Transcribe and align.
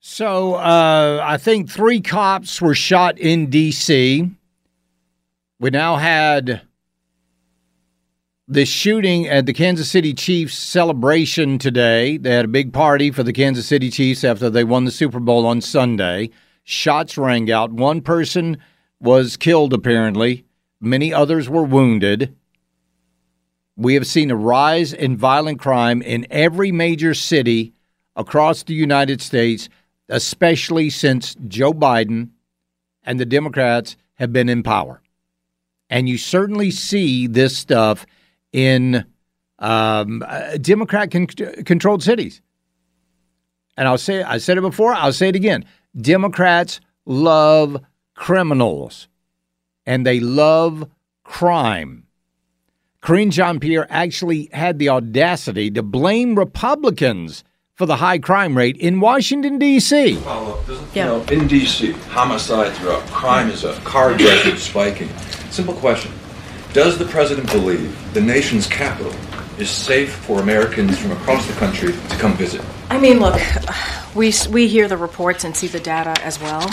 So 0.00 0.54
uh, 0.54 1.20
I 1.22 1.36
think 1.36 1.68
three 1.68 2.00
cops 2.00 2.60
were 2.60 2.74
shot 2.74 3.18
in 3.18 3.50
D.C. 3.50 4.30
We 5.58 5.70
now 5.70 5.96
had 5.96 6.62
the 8.48 8.64
shooting 8.64 9.26
at 9.26 9.46
the 9.46 9.52
Kansas 9.52 9.90
City 9.90 10.14
Chiefs 10.14 10.56
celebration 10.56 11.58
today. 11.58 12.16
They 12.16 12.30
had 12.30 12.44
a 12.44 12.48
big 12.48 12.72
party 12.72 13.10
for 13.10 13.22
the 13.22 13.32
Kansas 13.32 13.66
City 13.66 13.90
Chiefs 13.90 14.22
after 14.22 14.48
they 14.48 14.62
won 14.62 14.84
the 14.84 14.90
Super 14.90 15.18
Bowl 15.18 15.46
on 15.46 15.60
Sunday. 15.60 16.30
Shots 16.62 17.18
rang 17.18 17.50
out. 17.50 17.72
One 17.72 18.00
person 18.00 18.58
was 19.00 19.36
killed, 19.36 19.72
apparently, 19.72 20.44
many 20.80 21.12
others 21.12 21.48
were 21.48 21.64
wounded. 21.64 22.36
We 23.76 23.94
have 23.94 24.06
seen 24.06 24.30
a 24.30 24.36
rise 24.36 24.92
in 24.92 25.16
violent 25.16 25.58
crime 25.58 26.00
in 26.00 26.26
every 26.30 26.72
major 26.72 27.12
city 27.14 27.74
across 28.14 28.62
the 28.62 28.74
United 28.74 29.20
States, 29.20 29.68
especially 30.08 30.90
since 30.90 31.36
Joe 31.48 31.72
Biden 31.72 32.30
and 33.02 33.18
the 33.18 33.26
Democrats 33.26 33.96
have 34.14 34.32
been 34.32 34.48
in 34.48 34.62
power. 34.62 35.00
And 35.88 36.08
you 36.08 36.18
certainly 36.18 36.70
see 36.70 37.26
this 37.26 37.56
stuff 37.56 38.06
in 38.52 39.04
um, 39.58 40.24
uh, 40.26 40.56
Democrat 40.58 41.10
con- 41.10 41.26
controlled 41.26 42.02
cities. 42.02 42.42
And 43.76 43.86
I'll 43.86 43.98
say 43.98 44.22
I 44.22 44.38
said 44.38 44.58
it 44.58 44.62
before, 44.62 44.94
I'll 44.94 45.12
say 45.12 45.28
it 45.28 45.36
again. 45.36 45.64
Democrats 46.00 46.80
love 47.04 47.80
criminals 48.14 49.08
and 49.84 50.04
they 50.04 50.20
love 50.20 50.88
crime. 51.24 52.06
Karine 53.02 53.30
Jean 53.30 53.60
Pierre 53.60 53.86
actually 53.88 54.48
had 54.52 54.78
the 54.78 54.88
audacity 54.88 55.70
to 55.70 55.82
blame 55.82 56.34
Republicans 56.34 57.44
for 57.76 57.84
the 57.84 57.96
high 57.96 58.18
crime 58.18 58.56
rate 58.56 58.78
in 58.78 59.00
Washington, 59.00 59.58
D.C. 59.58 60.16
Follow 60.16 60.58
up. 60.58 60.68
You 60.94 61.04
know, 61.04 61.22
in 61.24 61.46
D.C., 61.46 61.92
homicides 61.92 62.80
are 62.82 62.92
up, 62.92 63.06
crime 63.08 63.50
is 63.50 63.64
up, 63.64 63.76
carjacking 63.76 64.56
spiking. 64.56 65.10
Simple 65.50 65.74
question 65.74 66.10
Does 66.72 66.98
the 66.98 67.04
president 67.04 67.52
believe 67.52 68.14
the 68.14 68.20
nation's 68.20 68.66
capital 68.66 69.12
is 69.58 69.68
safe 69.68 70.14
for 70.14 70.40
Americans 70.40 70.98
from 70.98 71.12
across 71.12 71.46
the 71.46 71.52
country 71.54 71.92
to 71.92 72.16
come 72.16 72.32
visit? 72.34 72.62
I 72.88 73.00
mean, 73.00 73.18
look, 73.20 73.40
we, 74.14 74.32
we 74.50 74.68
hear 74.68 74.88
the 74.88 74.96
reports 74.96 75.44
and 75.44 75.56
see 75.56 75.66
the 75.66 75.80
data 75.80 76.14
as 76.22 76.40
well. 76.40 76.68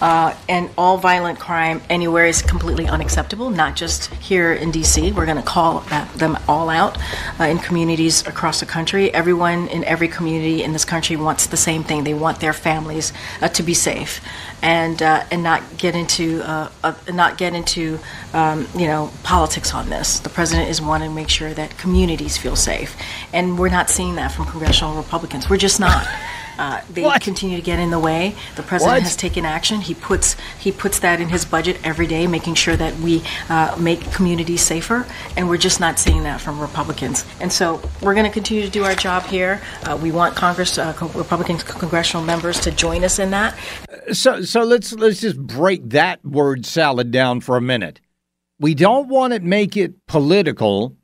Uh, 0.00 0.34
and 0.48 0.70
all 0.78 0.96
violent 0.96 1.40
crime 1.40 1.82
anywhere 1.90 2.26
is 2.26 2.40
completely 2.40 2.86
unacceptable, 2.86 3.50
not 3.50 3.74
just 3.74 4.12
here 4.14 4.52
in 4.52 4.70
DC. 4.70 5.12
We're 5.12 5.26
going 5.26 5.38
to 5.38 5.42
call 5.42 5.80
that, 5.90 6.12
them 6.14 6.38
all 6.46 6.70
out 6.70 6.96
uh, 7.40 7.44
in 7.44 7.58
communities 7.58 8.26
across 8.26 8.60
the 8.60 8.66
country. 8.66 9.12
Everyone 9.12 9.66
in 9.68 9.82
every 9.84 10.06
community 10.06 10.62
in 10.62 10.72
this 10.72 10.84
country 10.84 11.16
wants 11.16 11.48
the 11.48 11.56
same 11.56 11.82
thing. 11.82 12.04
They 12.04 12.14
want 12.14 12.38
their 12.38 12.52
families 12.52 13.12
uh, 13.42 13.48
to 13.48 13.62
be 13.62 13.74
safe 13.74 14.20
and 14.62 15.02
uh, 15.02 15.24
and 15.30 15.42
not 15.42 15.62
get 15.76 15.94
into 15.94 16.42
uh, 16.42 16.70
not 17.12 17.38
get 17.38 17.54
into 17.54 17.98
um, 18.34 18.66
you 18.76 18.86
know 18.86 19.10
politics 19.22 19.74
on 19.74 19.88
this. 19.90 20.20
The 20.20 20.28
president 20.28 20.68
is 20.68 20.80
wanting 20.80 21.10
to 21.10 21.14
make 21.14 21.28
sure 21.28 21.52
that 21.54 21.76
communities 21.78 22.36
feel 22.36 22.56
safe, 22.56 22.96
and 23.32 23.58
we're 23.58 23.68
not 23.68 23.90
seeing 23.90 24.14
that 24.16 24.32
from 24.32 24.46
congressional 24.46 24.94
Republicans. 24.94 25.50
We're 25.50 25.57
just 25.58 25.80
not. 25.80 26.06
Uh, 26.58 26.80
they 26.90 27.02
What? 27.02 27.22
continue 27.22 27.54
to 27.56 27.62
get 27.62 27.78
in 27.78 27.92
the 27.92 28.00
way. 28.00 28.34
The 28.56 28.64
president 28.64 28.94
What? 28.96 29.02
has 29.04 29.14
taken 29.14 29.44
action. 29.44 29.80
He 29.80 29.94
puts 29.94 30.34
he 30.58 30.72
puts 30.72 30.98
that 30.98 31.20
in 31.20 31.28
his 31.28 31.44
budget 31.44 31.78
every 31.84 32.08
day, 32.08 32.26
making 32.26 32.54
sure 32.54 32.74
that 32.74 32.96
we 32.96 33.22
uh, 33.48 33.76
make 33.78 34.00
communities 34.10 34.62
safer. 34.62 35.06
And 35.36 35.48
we're 35.48 35.56
just 35.58 35.78
not 35.78 36.00
seeing 36.00 36.24
that 36.24 36.40
from 36.40 36.58
Republicans. 36.58 37.24
And 37.40 37.52
so 37.52 37.80
we're 38.02 38.14
going 38.14 38.26
to 38.26 38.32
continue 38.32 38.64
to 38.64 38.68
do 38.70 38.82
our 38.82 38.96
job 38.96 39.22
here. 39.26 39.60
Uh, 39.84 39.96
we 40.02 40.10
want 40.10 40.34
Congress, 40.34 40.76
uh, 40.78 40.92
co- 40.94 41.06
Republican 41.16 41.58
congressional 41.58 42.26
members, 42.26 42.58
to 42.62 42.72
join 42.72 43.04
us 43.04 43.20
in 43.20 43.30
that. 43.30 43.56
So 44.12 44.42
so 44.42 44.64
let's 44.64 44.92
let's 44.94 45.20
just 45.20 45.38
break 45.40 45.90
that 45.90 46.24
word 46.24 46.66
salad 46.66 47.12
down 47.12 47.40
for 47.40 47.56
a 47.56 47.60
minute. 47.60 48.00
We 48.58 48.74
don't 48.74 49.06
want 49.06 49.32
to 49.32 49.38
make 49.38 49.76
it 49.76 50.08
political, 50.08 50.96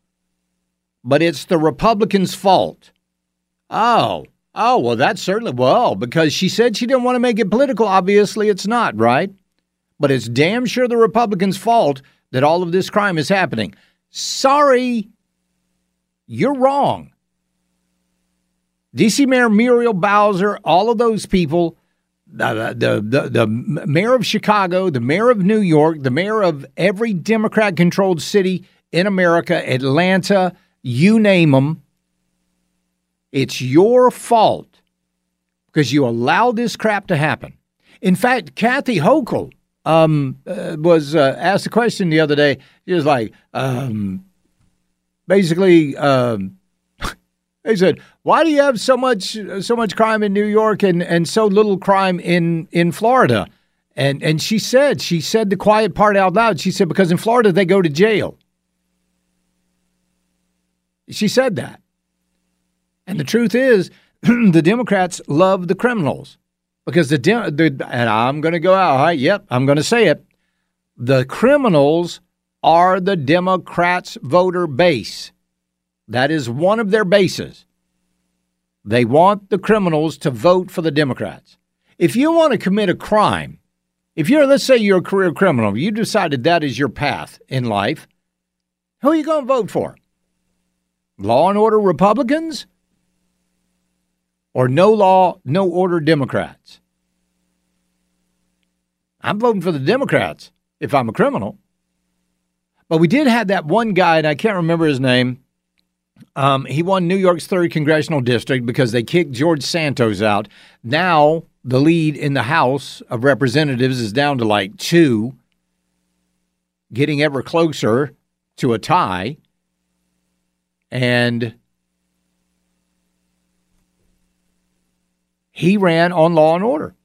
but 1.05 1.23
it's 1.23 1.45
the 1.45 1.59
Republicans' 1.59 2.35
fault. 2.35 2.91
Oh, 3.71 4.25
oh, 4.55 4.79
well, 4.79 4.97
that's 4.97 5.23
certainly 5.23 5.53
well 5.53 5.95
because 5.95 6.33
she 6.33 6.49
said 6.49 6.77
she 6.77 6.87
didn't 6.87 7.05
want 7.05 7.17
to 7.17 7.21
make 7.21 7.39
it 7.39 7.51
political. 7.51 7.87
Obviously, 7.87 8.49
it's 8.49 8.67
not 8.67 8.97
right, 8.97 9.31
but 9.99 10.11
it's 10.11 10.29
damn 10.29 10.67
sure 10.67 10.89
the 10.89 10.97
Republicans' 10.97 11.57
fault 11.57 12.03
that 12.31 12.45
all 12.45 12.63
of 12.63 12.73
this 12.73 12.91
crime 12.91 13.19
is 13.19 13.29
happening. 13.29 13.75
Sorry, 14.11 15.09
you're 16.27 16.55
wrong. 16.55 17.13
DC 18.97 19.27
Mayor 19.27 19.49
Muriel 19.49 19.93
Bowser, 19.93 20.59
all 20.65 20.91
of 20.91 20.99
those 20.99 21.27
people 21.27 21.77
the, 22.35 22.75
the, 22.77 23.21
the, 23.21 23.29
the 23.29 23.47
mayor 23.47 24.15
of 24.15 24.27
Chicago, 24.27 24.91
the 24.91 25.01
mayor 25.01 25.31
of 25.31 25.39
New 25.39 25.61
York, 25.61 26.03
the 26.03 26.11
mayor 26.11 26.43
of 26.43 26.67
every 26.77 27.13
Democrat 27.13 27.77
controlled 27.77 28.21
city 28.21 28.65
in 28.91 29.07
America, 29.07 29.69
Atlanta, 29.71 30.55
you 30.83 31.21
name 31.21 31.53
them. 31.53 31.83
It's 33.35 33.61
your 33.61 34.13
fault 34.13 34.81
because 35.67 35.93
you 35.93 36.07
allowed 36.07 36.55
this 36.55 36.77
crap 36.77 37.09
to 37.09 37.17
happen. 37.17 37.53
In 38.01 38.15
fact, 38.15 38.55
Kathy 38.55 38.99
Hochul 38.99 39.53
um, 39.85 40.39
uh, 40.47 40.77
was 40.79 41.17
uh, 41.17 41.35
asked 41.37 41.67
a 41.67 41.71
question 41.71 42.11
the 42.11 42.21
other 42.21 42.37
day. 42.37 42.59
She 42.87 42.95
was 42.95 43.05
like, 43.05 43.33
um, 43.53 44.25
basically, 45.27 45.97
um, 45.97 46.59
they 47.65 47.75
said, 47.75 47.99
"Why 48.23 48.45
do 48.45 48.51
you 48.51 48.63
have 48.63 48.79
so 48.79 48.97
much 48.97 49.37
so 49.63 49.75
much 49.75 49.97
crime 49.97 50.23
in 50.23 50.33
New 50.33 50.47
York 50.47 50.85
and, 50.85 51.03
and 51.03 51.29
so 51.29 51.47
little 51.47 51.77
crime 51.77 52.21
in 52.21 52.69
in 52.71 52.93
Florida?" 52.93 53.49
And 53.97 54.23
and 54.23 54.41
she 54.41 54.61
said 54.61 55.03
she 55.03 55.21
said 55.21 55.51
the 55.51 55.57
quiet 55.57 55.97
part 55.97 56.17
out 56.17 56.35
loud. 56.35 56.61
She 56.61 56.71
said 56.71 56.87
because 56.87 57.11
in 57.11 57.17
Florida 57.17 57.51
they 57.51 57.65
go 57.65 57.83
to 57.83 57.89
jail. 57.89 58.39
She 61.11 61.27
said 61.27 61.57
that. 61.57 61.81
And 63.07 63.21
the 63.21 63.25
truth 63.25 63.55
is, 63.55 63.91
the 64.23 64.63
Democrats 64.63 65.21
love 65.27 65.69
the 65.69 65.75
criminals 65.75 66.39
because 66.87 67.09
the, 67.09 67.19
the 67.19 67.87
and 67.89 68.09
I'm 68.09 68.41
going 68.41 68.53
to 68.53 68.61
go 68.61 68.75
out. 68.75 68.97
Right, 68.97 69.19
yep, 69.19 69.45
I'm 69.51 69.67
going 69.67 69.77
to 69.77 69.85
say 69.85 70.07
it. 70.07 70.25
The 70.97 71.25
criminals 71.25 72.21
are 72.63 73.01
the 73.01 73.17
Democrats' 73.17 74.17
voter 74.23 74.67
base. 74.67 75.33
That 76.09 76.31
is 76.31 76.49
one 76.49 76.81
of 76.81 76.91
their 76.91 77.05
bases. 77.05 77.67
They 78.85 79.05
want 79.05 79.51
the 79.51 79.59
criminals 79.59 80.19
to 80.19 80.31
vote 80.31 80.71
for 80.71 80.83
the 80.83 80.91
Democrats. 80.91 81.57
If 81.99 82.17
you 82.17 82.33
want 82.33 82.53
to 82.53 82.59
commit 82.59 82.91
a 82.91 82.95
crime, 82.95 83.59
if 84.15 84.29
you're, 84.29 84.47
let's 84.47 84.65
say 84.65 84.77
you're 84.77 84.99
a 84.99 85.03
career 85.03 85.33
criminal, 85.33 85.77
you 85.77 85.91
decided 85.91 86.45
that 86.45 86.63
is 86.63 86.79
your 86.79 86.89
path 86.89 87.41
in 87.49 87.65
life, 87.65 88.07
who 89.01 89.11
are 89.11 89.15
you 89.15 89.25
going 89.25 89.43
to 89.43 89.47
vote 89.47 89.71
for? 89.71 89.97
Law 91.19 91.49
and 91.49 91.59
order 91.59 91.81
Republicans 91.81 92.67
or 94.55 94.69
no 94.69 94.93
law, 94.93 95.41
no 95.45 95.69
order 95.69 96.01
Democrats? 96.01 96.81
I'm 99.21 99.39
voting 99.39 99.63
for 99.63 99.73
the 99.73 99.79
Democrats 99.79 100.53
if 100.81 100.95
I'm 100.95 101.09
a 101.09 101.13
criminal. 101.13 101.59
But 102.89 102.99
we 102.99 103.09
did 103.09 103.27
have 103.27 103.49
that 103.49 103.65
one 103.65 103.95
guy, 103.95 104.19
and 104.19 104.27
I 104.27 104.35
can't 104.35 104.57
remember 104.57 104.87
his 104.87 105.01
name. 105.01 105.43
Um, 106.37 106.65
he 106.67 106.83
won 106.83 107.09
New 107.09 107.17
York's 107.17 107.47
third 107.47 107.73
congressional 107.73 108.21
district 108.21 108.67
because 108.67 108.93
they 108.93 109.03
kicked 109.03 109.33
George 109.33 109.63
Santos 109.63 110.23
out. 110.23 110.49
Now 110.83 111.45
the 111.65 111.81
lead 111.81 112.17
in 112.17 112.35
the 112.35 112.45
House 112.45 113.01
of 113.09 113.25
Representatives 113.25 114.01
is 114.01 114.13
down 114.13 114.39
to 114.39 114.45
like 114.45 114.77
two, 114.77 115.35
getting 116.93 117.23
ever 117.23 117.43
closer 117.43 118.15
to 118.59 118.75
a 118.75 118.79
tie. 118.79 119.39
And 120.91 121.55
he 125.55 125.77
ran 125.77 126.13
on 126.13 126.35
law 126.35 126.57
and 126.57 126.65
order. 126.65 126.97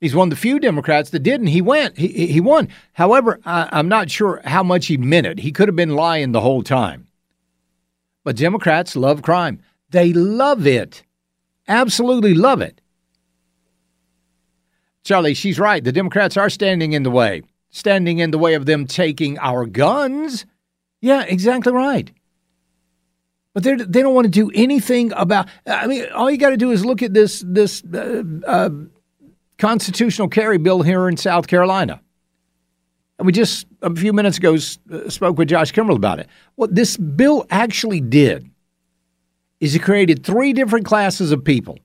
He's 0.00 0.14
one 0.14 0.26
of 0.26 0.30
the 0.30 0.36
few 0.36 0.58
Democrats 0.58 1.10
that 1.10 1.20
didn't. 1.20 1.46
He 1.46 1.62
went. 1.62 1.96
He, 1.96 2.26
he 2.26 2.40
won. 2.40 2.68
However, 2.92 3.38
I, 3.44 3.68
I'm 3.70 3.88
not 3.88 4.10
sure 4.10 4.40
how 4.44 4.64
much 4.64 4.86
he 4.86 4.96
meant 4.96 5.28
it. 5.28 5.38
He 5.38 5.52
could 5.52 5.68
have 5.68 5.76
been 5.76 5.94
lying 5.94 6.32
the 6.32 6.40
whole 6.40 6.64
time. 6.64 7.06
But 8.24 8.36
Democrats 8.36 8.96
love 8.96 9.22
crime. 9.22 9.60
They 9.90 10.12
love 10.12 10.66
it. 10.66 11.04
Absolutely 11.68 12.34
love 12.34 12.60
it. 12.60 12.80
Charlie, 15.04 15.34
she's 15.34 15.60
right. 15.60 15.82
The 15.82 15.92
Democrats 15.92 16.36
are 16.36 16.50
standing 16.50 16.92
in 16.92 17.04
the 17.04 17.10
way, 17.10 17.42
standing 17.70 18.18
in 18.18 18.32
the 18.32 18.38
way 18.38 18.54
of 18.54 18.66
them 18.66 18.84
taking 18.84 19.38
our 19.38 19.64
guns. 19.64 20.44
Yeah, 21.00 21.22
exactly 21.22 21.72
right. 21.72 22.10
But 23.56 23.62
they 23.62 23.74
they 23.74 24.02
don't 24.02 24.14
want 24.14 24.26
to 24.26 24.30
do 24.30 24.50
anything 24.54 25.12
about. 25.12 25.48
I 25.66 25.86
mean, 25.86 26.04
all 26.14 26.30
you 26.30 26.36
got 26.36 26.50
to 26.50 26.58
do 26.58 26.72
is 26.72 26.84
look 26.84 27.02
at 27.02 27.14
this 27.14 27.42
this 27.46 27.82
uh, 27.84 28.22
uh, 28.46 28.68
constitutional 29.56 30.28
carry 30.28 30.58
bill 30.58 30.82
here 30.82 31.08
in 31.08 31.16
South 31.16 31.46
Carolina. 31.46 32.02
And 33.18 33.24
we 33.24 33.32
just 33.32 33.66
a 33.80 33.96
few 33.96 34.12
minutes 34.12 34.36
ago 34.36 34.56
uh, 34.56 35.08
spoke 35.08 35.38
with 35.38 35.48
Josh 35.48 35.72
Kimbrell 35.72 35.96
about 35.96 36.18
it. 36.18 36.28
What 36.56 36.74
this 36.74 36.98
bill 36.98 37.46
actually 37.48 38.02
did 38.02 38.46
is 39.60 39.74
it 39.74 39.78
created 39.78 40.22
three 40.22 40.52
different 40.52 40.84
classes 40.84 41.32
of 41.32 41.42
people. 41.42 41.78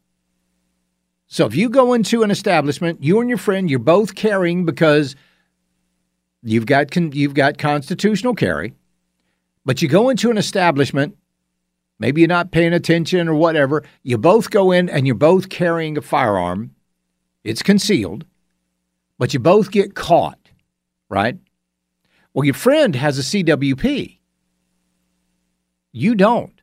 So 1.27 1.45
if 1.45 1.55
you 1.55 1.69
go 1.69 1.93
into 1.93 2.21
an 2.23 2.31
establishment, 2.31 3.01
you 3.01 3.21
and 3.21 3.29
your 3.29 3.37
friend, 3.37 3.69
you're 3.69 3.79
both 3.79 4.13
carrying 4.15 4.65
because 4.65 5.15
you've 6.43 6.65
got 6.65 6.93
you've 6.97 7.33
got 7.33 7.57
constitutional 7.57 8.35
carry, 8.35 8.73
but 9.63 9.81
you 9.81 9.87
go 9.87 10.09
into 10.09 10.29
an 10.29 10.37
establishment, 10.37 11.15
maybe 12.01 12.19
you're 12.19 12.27
not 12.27 12.51
paying 12.51 12.73
attention 12.73 13.29
or 13.29 13.35
whatever, 13.35 13.83
you 14.01 14.17
both 14.17 14.49
go 14.49 14.71
in 14.71 14.89
and 14.89 15.05
you're 15.05 15.15
both 15.15 15.49
carrying 15.49 15.97
a 15.97 16.01
firearm. 16.01 16.71
It's 17.43 17.61
concealed, 17.61 18.25
but 19.19 19.33
you 19.35 19.39
both 19.39 19.71
get 19.71 19.93
caught, 19.93 20.49
right? 21.09 21.37
Well, 22.33 22.43
your 22.43 22.55
friend 22.55 22.95
has 22.95 23.19
a 23.19 23.21
CWP. 23.21 24.17
You 25.91 26.15
don't. 26.15 26.59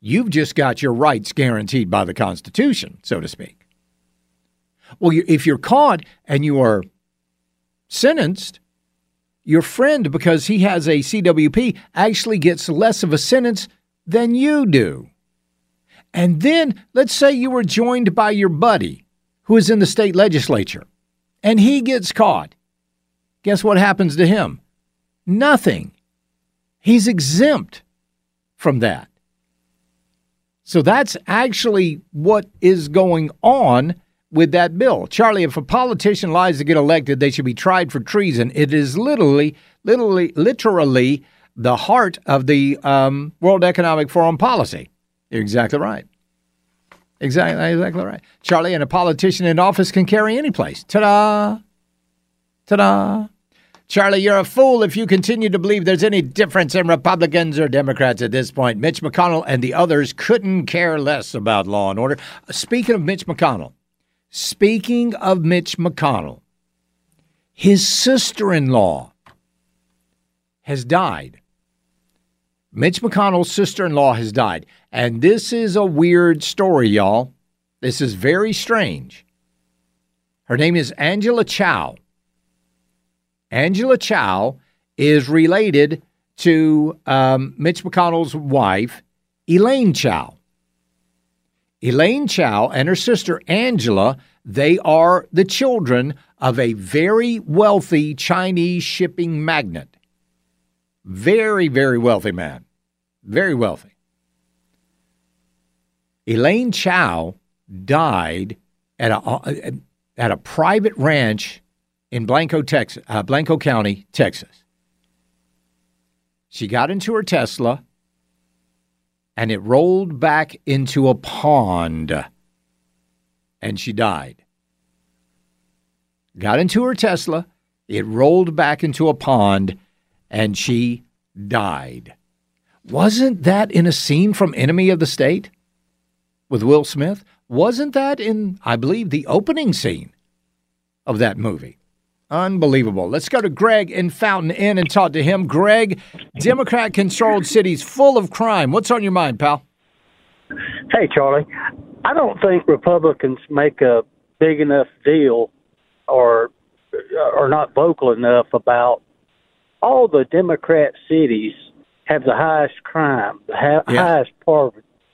You've 0.00 0.30
just 0.30 0.54
got 0.54 0.80
your 0.80 0.94
rights 0.94 1.32
guaranteed 1.32 1.90
by 1.90 2.04
the 2.04 2.14
Constitution, 2.14 3.00
so 3.02 3.20
to 3.20 3.26
speak. 3.26 3.66
Well, 5.00 5.18
if 5.26 5.44
you're 5.44 5.58
caught 5.58 6.04
and 6.24 6.44
you 6.44 6.60
are 6.60 6.84
sentenced, 7.88 8.60
your 9.42 9.62
friend, 9.62 10.12
because 10.12 10.46
he 10.46 10.60
has 10.60 10.86
a 10.86 10.98
CWP, 10.98 11.76
actually 11.96 12.38
gets 12.38 12.68
less 12.68 13.02
of 13.02 13.12
a 13.12 13.18
sentence 13.18 13.66
than 14.08 14.34
you 14.34 14.66
do. 14.66 15.10
And 16.14 16.40
then 16.40 16.82
let's 16.94 17.14
say 17.14 17.30
you 17.30 17.50
were 17.50 17.62
joined 17.62 18.14
by 18.14 18.30
your 18.30 18.48
buddy 18.48 19.04
who 19.42 19.56
is 19.56 19.70
in 19.70 19.78
the 19.78 19.86
state 19.86 20.16
legislature 20.16 20.84
and 21.42 21.60
he 21.60 21.82
gets 21.82 22.10
caught. 22.10 22.54
Guess 23.42 23.62
what 23.62 23.76
happens 23.76 24.16
to 24.16 24.26
him? 24.26 24.60
Nothing. 25.26 25.92
He's 26.80 27.06
exempt 27.06 27.82
from 28.56 28.78
that. 28.80 29.08
So 30.64 30.82
that's 30.82 31.16
actually 31.26 32.00
what 32.12 32.46
is 32.60 32.88
going 32.88 33.30
on 33.42 33.94
with 34.30 34.52
that 34.52 34.76
bill. 34.78 35.06
Charlie, 35.06 35.44
if 35.44 35.56
a 35.56 35.62
politician 35.62 36.32
lies 36.32 36.58
to 36.58 36.64
get 36.64 36.76
elected, 36.76 37.20
they 37.20 37.30
should 37.30 37.44
be 37.44 37.54
tried 37.54 37.92
for 37.92 38.00
treason. 38.00 38.52
It 38.54 38.74
is 38.74 38.98
literally, 38.98 39.54
literally, 39.84 40.32
literally 40.34 41.24
the 41.58 41.76
heart 41.76 42.18
of 42.24 42.46
the 42.46 42.78
um, 42.84 43.32
World 43.40 43.64
Economic 43.64 44.08
Forum 44.08 44.38
policy. 44.38 44.88
You're 45.28 45.42
exactly 45.42 45.78
right. 45.78 46.06
Exactly, 47.20 47.72
exactly 47.72 48.04
right. 48.04 48.20
Charlie, 48.42 48.74
and 48.74 48.82
a 48.82 48.86
politician 48.86 49.44
in 49.44 49.58
office 49.58 49.90
can 49.90 50.06
carry 50.06 50.38
any 50.38 50.52
place. 50.52 50.84
Ta 50.84 51.00
da! 51.00 51.58
Ta 52.66 52.76
da! 52.76 53.26
Charlie, 53.88 54.18
you're 54.18 54.38
a 54.38 54.44
fool 54.44 54.82
if 54.82 54.96
you 54.96 55.06
continue 55.06 55.48
to 55.48 55.58
believe 55.58 55.84
there's 55.84 56.04
any 56.04 56.22
difference 56.22 56.74
in 56.74 56.86
Republicans 56.86 57.58
or 57.58 57.68
Democrats 57.68 58.22
at 58.22 58.30
this 58.30 58.52
point. 58.52 58.78
Mitch 58.78 59.00
McConnell 59.00 59.44
and 59.46 59.62
the 59.62 59.74
others 59.74 60.12
couldn't 60.12 60.66
care 60.66 60.98
less 60.98 61.34
about 61.34 61.66
law 61.66 61.90
and 61.90 61.98
order. 61.98 62.18
Speaking 62.50 62.94
of 62.94 63.02
Mitch 63.02 63.26
McConnell, 63.26 63.72
speaking 64.30 65.14
of 65.16 65.44
Mitch 65.44 65.76
McConnell, 65.76 66.42
his 67.52 67.88
sister 67.88 68.52
in 68.52 68.66
law 68.66 69.12
has 70.62 70.84
died. 70.84 71.40
Mitch 72.72 73.00
McConnell's 73.02 73.50
sister 73.50 73.86
in 73.86 73.94
law 73.94 74.14
has 74.14 74.32
died. 74.32 74.66
And 74.92 75.22
this 75.22 75.52
is 75.52 75.76
a 75.76 75.84
weird 75.84 76.42
story, 76.42 76.88
y'all. 76.88 77.32
This 77.80 78.00
is 78.00 78.14
very 78.14 78.52
strange. 78.52 79.24
Her 80.44 80.56
name 80.56 80.76
is 80.76 80.92
Angela 80.92 81.44
Chao. 81.44 81.96
Angela 83.50 83.96
Chao 83.96 84.58
is 84.96 85.28
related 85.28 86.02
to 86.38 86.98
um, 87.06 87.54
Mitch 87.58 87.84
McConnell's 87.84 88.34
wife, 88.34 89.02
Elaine 89.46 89.92
Chao. 89.92 90.36
Elaine 91.80 92.26
Chao 92.26 92.68
and 92.68 92.88
her 92.88 92.96
sister 92.96 93.40
Angela, 93.46 94.16
they 94.44 94.78
are 94.80 95.26
the 95.32 95.44
children 95.44 96.14
of 96.38 96.58
a 96.58 96.72
very 96.72 97.38
wealthy 97.40 98.14
Chinese 98.14 98.82
shipping 98.82 99.44
magnate. 99.44 99.97
Very, 101.08 101.68
very 101.68 101.96
wealthy 101.96 102.32
man. 102.32 102.66
Very 103.24 103.54
wealthy. 103.54 103.96
Elaine 106.26 106.70
Chao 106.70 107.36
died 107.86 108.58
at 108.98 109.10
a, 109.10 109.72
at 110.18 110.30
a 110.30 110.36
private 110.36 110.92
ranch 110.98 111.62
in 112.10 112.26
Blanco, 112.26 112.60
Texas, 112.60 113.02
uh, 113.08 113.22
Blanco 113.22 113.56
County, 113.56 114.06
Texas. 114.12 114.64
She 116.50 116.66
got 116.66 116.90
into 116.90 117.14
her 117.14 117.22
Tesla 117.22 117.82
and 119.34 119.50
it 119.50 119.60
rolled 119.60 120.20
back 120.20 120.60
into 120.66 121.08
a 121.08 121.14
pond 121.14 122.26
and 123.62 123.80
she 123.80 123.94
died. 123.94 124.44
Got 126.36 126.58
into 126.58 126.84
her 126.84 126.94
Tesla, 126.94 127.46
it 127.88 128.04
rolled 128.04 128.54
back 128.54 128.84
into 128.84 129.08
a 129.08 129.14
pond 129.14 129.78
and 130.30 130.56
she 130.56 131.04
died. 131.46 132.14
Wasn't 132.84 133.42
that 133.42 133.70
in 133.70 133.86
a 133.86 133.92
scene 133.92 134.32
from 134.32 134.54
Enemy 134.56 134.90
of 134.90 134.98
the 134.98 135.06
State 135.06 135.50
with 136.48 136.62
Will 136.62 136.84
Smith? 136.84 137.24
Wasn't 137.48 137.94
that 137.94 138.20
in, 138.20 138.58
I 138.64 138.76
believe, 138.76 139.10
the 139.10 139.26
opening 139.26 139.72
scene 139.72 140.12
of 141.06 141.18
that 141.18 141.36
movie? 141.36 141.78
Unbelievable. 142.30 143.08
Let's 143.08 143.28
go 143.28 143.40
to 143.40 143.48
Greg 143.48 143.90
in 143.90 144.10
Fountain 144.10 144.50
Inn 144.50 144.76
and 144.76 144.90
talk 144.90 145.12
to 145.14 145.22
him. 145.22 145.46
Greg, 145.46 145.98
Democrat 146.40 146.92
controlled 146.92 147.46
cities 147.46 147.82
full 147.82 148.18
of 148.18 148.30
crime. 148.30 148.70
What's 148.70 148.90
on 148.90 149.02
your 149.02 149.12
mind, 149.12 149.38
pal? 149.38 149.62
Hey, 150.92 151.08
Charlie. 151.14 151.46
I 152.04 152.12
don't 152.14 152.38
think 152.40 152.68
Republicans 152.68 153.38
make 153.48 153.80
a 153.80 154.02
big 154.38 154.60
enough 154.60 154.86
deal 155.04 155.50
or 156.06 156.50
are 157.36 157.48
not 157.48 157.74
vocal 157.74 158.12
enough 158.12 158.46
about 158.52 159.02
all 159.82 160.08
the 160.08 160.24
Democrat 160.30 160.92
cities 161.08 161.52
have 162.04 162.24
the 162.24 162.34
highest 162.34 162.82
crime, 162.84 163.40
the 163.46 163.56
ha- 163.56 163.82
yeah. 163.88 164.02
highest 164.02 164.32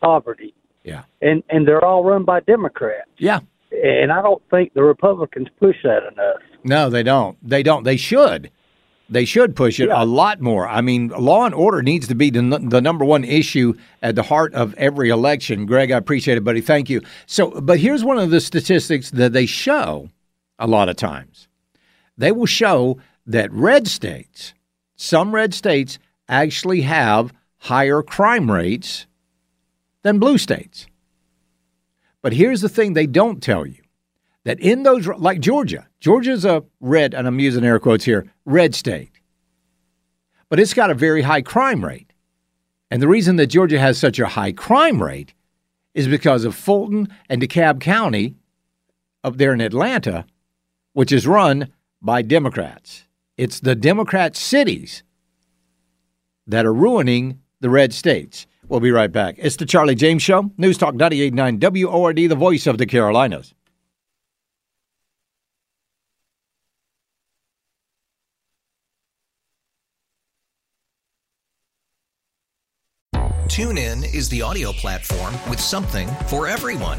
poverty. 0.00 0.54
Yeah. 0.84 1.04
And 1.22 1.42
and 1.48 1.66
they're 1.66 1.84
all 1.84 2.04
run 2.04 2.24
by 2.24 2.40
Democrats. 2.40 3.10
Yeah. 3.18 3.40
And 3.72 4.12
I 4.12 4.22
don't 4.22 4.42
think 4.50 4.74
the 4.74 4.82
Republicans 4.82 5.48
push 5.58 5.76
that 5.82 6.02
enough. 6.12 6.42
No, 6.62 6.88
they 6.90 7.02
don't. 7.02 7.36
They 7.46 7.62
don't. 7.62 7.84
They 7.84 7.96
should. 7.96 8.50
They 9.10 9.24
should 9.24 9.54
push 9.54 9.80
it 9.80 9.88
yeah. 9.88 10.02
a 10.02 10.04
lot 10.04 10.40
more. 10.40 10.66
I 10.66 10.80
mean, 10.80 11.08
law 11.08 11.44
and 11.44 11.54
order 11.54 11.82
needs 11.82 12.08
to 12.08 12.14
be 12.14 12.30
the, 12.30 12.40
the 12.62 12.80
number 12.80 13.04
one 13.04 13.22
issue 13.22 13.74
at 14.02 14.14
the 14.14 14.22
heart 14.22 14.54
of 14.54 14.72
every 14.74 15.10
election. 15.10 15.66
Greg, 15.66 15.90
I 15.90 15.98
appreciate 15.98 16.38
it, 16.38 16.44
buddy. 16.44 16.62
Thank 16.62 16.88
you. 16.88 17.02
So, 17.26 17.60
but 17.60 17.78
here's 17.78 18.02
one 18.02 18.18
of 18.18 18.30
the 18.30 18.40
statistics 18.40 19.10
that 19.10 19.34
they 19.34 19.44
show 19.44 20.08
a 20.58 20.66
lot 20.66 20.88
of 20.88 20.96
times. 20.96 21.48
They 22.16 22.32
will 22.32 22.46
show 22.46 22.98
that 23.26 23.52
red 23.52 23.88
states, 23.88 24.54
some 24.96 25.34
red 25.34 25.54
states, 25.54 25.98
actually 26.28 26.82
have 26.82 27.32
higher 27.58 28.02
crime 28.02 28.50
rates 28.50 29.06
than 30.02 30.18
blue 30.18 30.38
states. 30.38 30.86
But 32.22 32.32
here's 32.32 32.60
the 32.60 32.68
thing 32.68 32.92
they 32.92 33.06
don't 33.06 33.42
tell 33.42 33.66
you 33.66 33.82
that 34.44 34.60
in 34.60 34.82
those, 34.82 35.06
like 35.06 35.40
Georgia, 35.40 35.88
Georgia's 36.00 36.44
a 36.44 36.64
red, 36.80 37.14
and 37.14 37.26
I'm 37.26 37.40
using 37.40 37.64
air 37.64 37.78
quotes 37.78 38.04
here, 38.04 38.30
red 38.44 38.74
state, 38.74 39.10
but 40.48 40.60
it's 40.60 40.74
got 40.74 40.90
a 40.90 40.94
very 40.94 41.22
high 41.22 41.42
crime 41.42 41.84
rate. 41.84 42.12
And 42.90 43.02
the 43.02 43.08
reason 43.08 43.36
that 43.36 43.48
Georgia 43.48 43.78
has 43.78 43.98
such 43.98 44.18
a 44.18 44.28
high 44.28 44.52
crime 44.52 45.02
rate 45.02 45.34
is 45.94 46.06
because 46.06 46.44
of 46.44 46.54
Fulton 46.54 47.08
and 47.28 47.40
DeKalb 47.40 47.80
County 47.80 48.34
up 49.22 49.38
there 49.38 49.52
in 49.52 49.60
Atlanta, 49.60 50.26
which 50.92 51.10
is 51.10 51.26
run 51.26 51.72
by 52.02 52.20
Democrats. 52.22 53.03
It's 53.36 53.60
the 53.60 53.74
Democrat 53.74 54.36
cities 54.36 55.02
that 56.46 56.64
are 56.64 56.74
ruining 56.74 57.40
the 57.60 57.70
red 57.70 57.92
states. 57.92 58.46
We'll 58.68 58.80
be 58.80 58.92
right 58.92 59.10
back. 59.10 59.36
It's 59.38 59.56
the 59.56 59.66
Charlie 59.66 59.94
James 59.94 60.22
Show, 60.22 60.50
News 60.56 60.78
Talk 60.78 60.94
98.9 60.94 61.84
WORD, 61.86 62.16
the 62.16 62.34
voice 62.34 62.66
of 62.66 62.78
the 62.78 62.86
Carolinas. 62.86 63.54
TuneIn 73.54 74.12
is 74.12 74.28
the 74.30 74.42
audio 74.42 74.72
platform 74.72 75.34
with 75.48 75.60
something 75.60 76.08
for 76.26 76.48
everyone. 76.48 76.98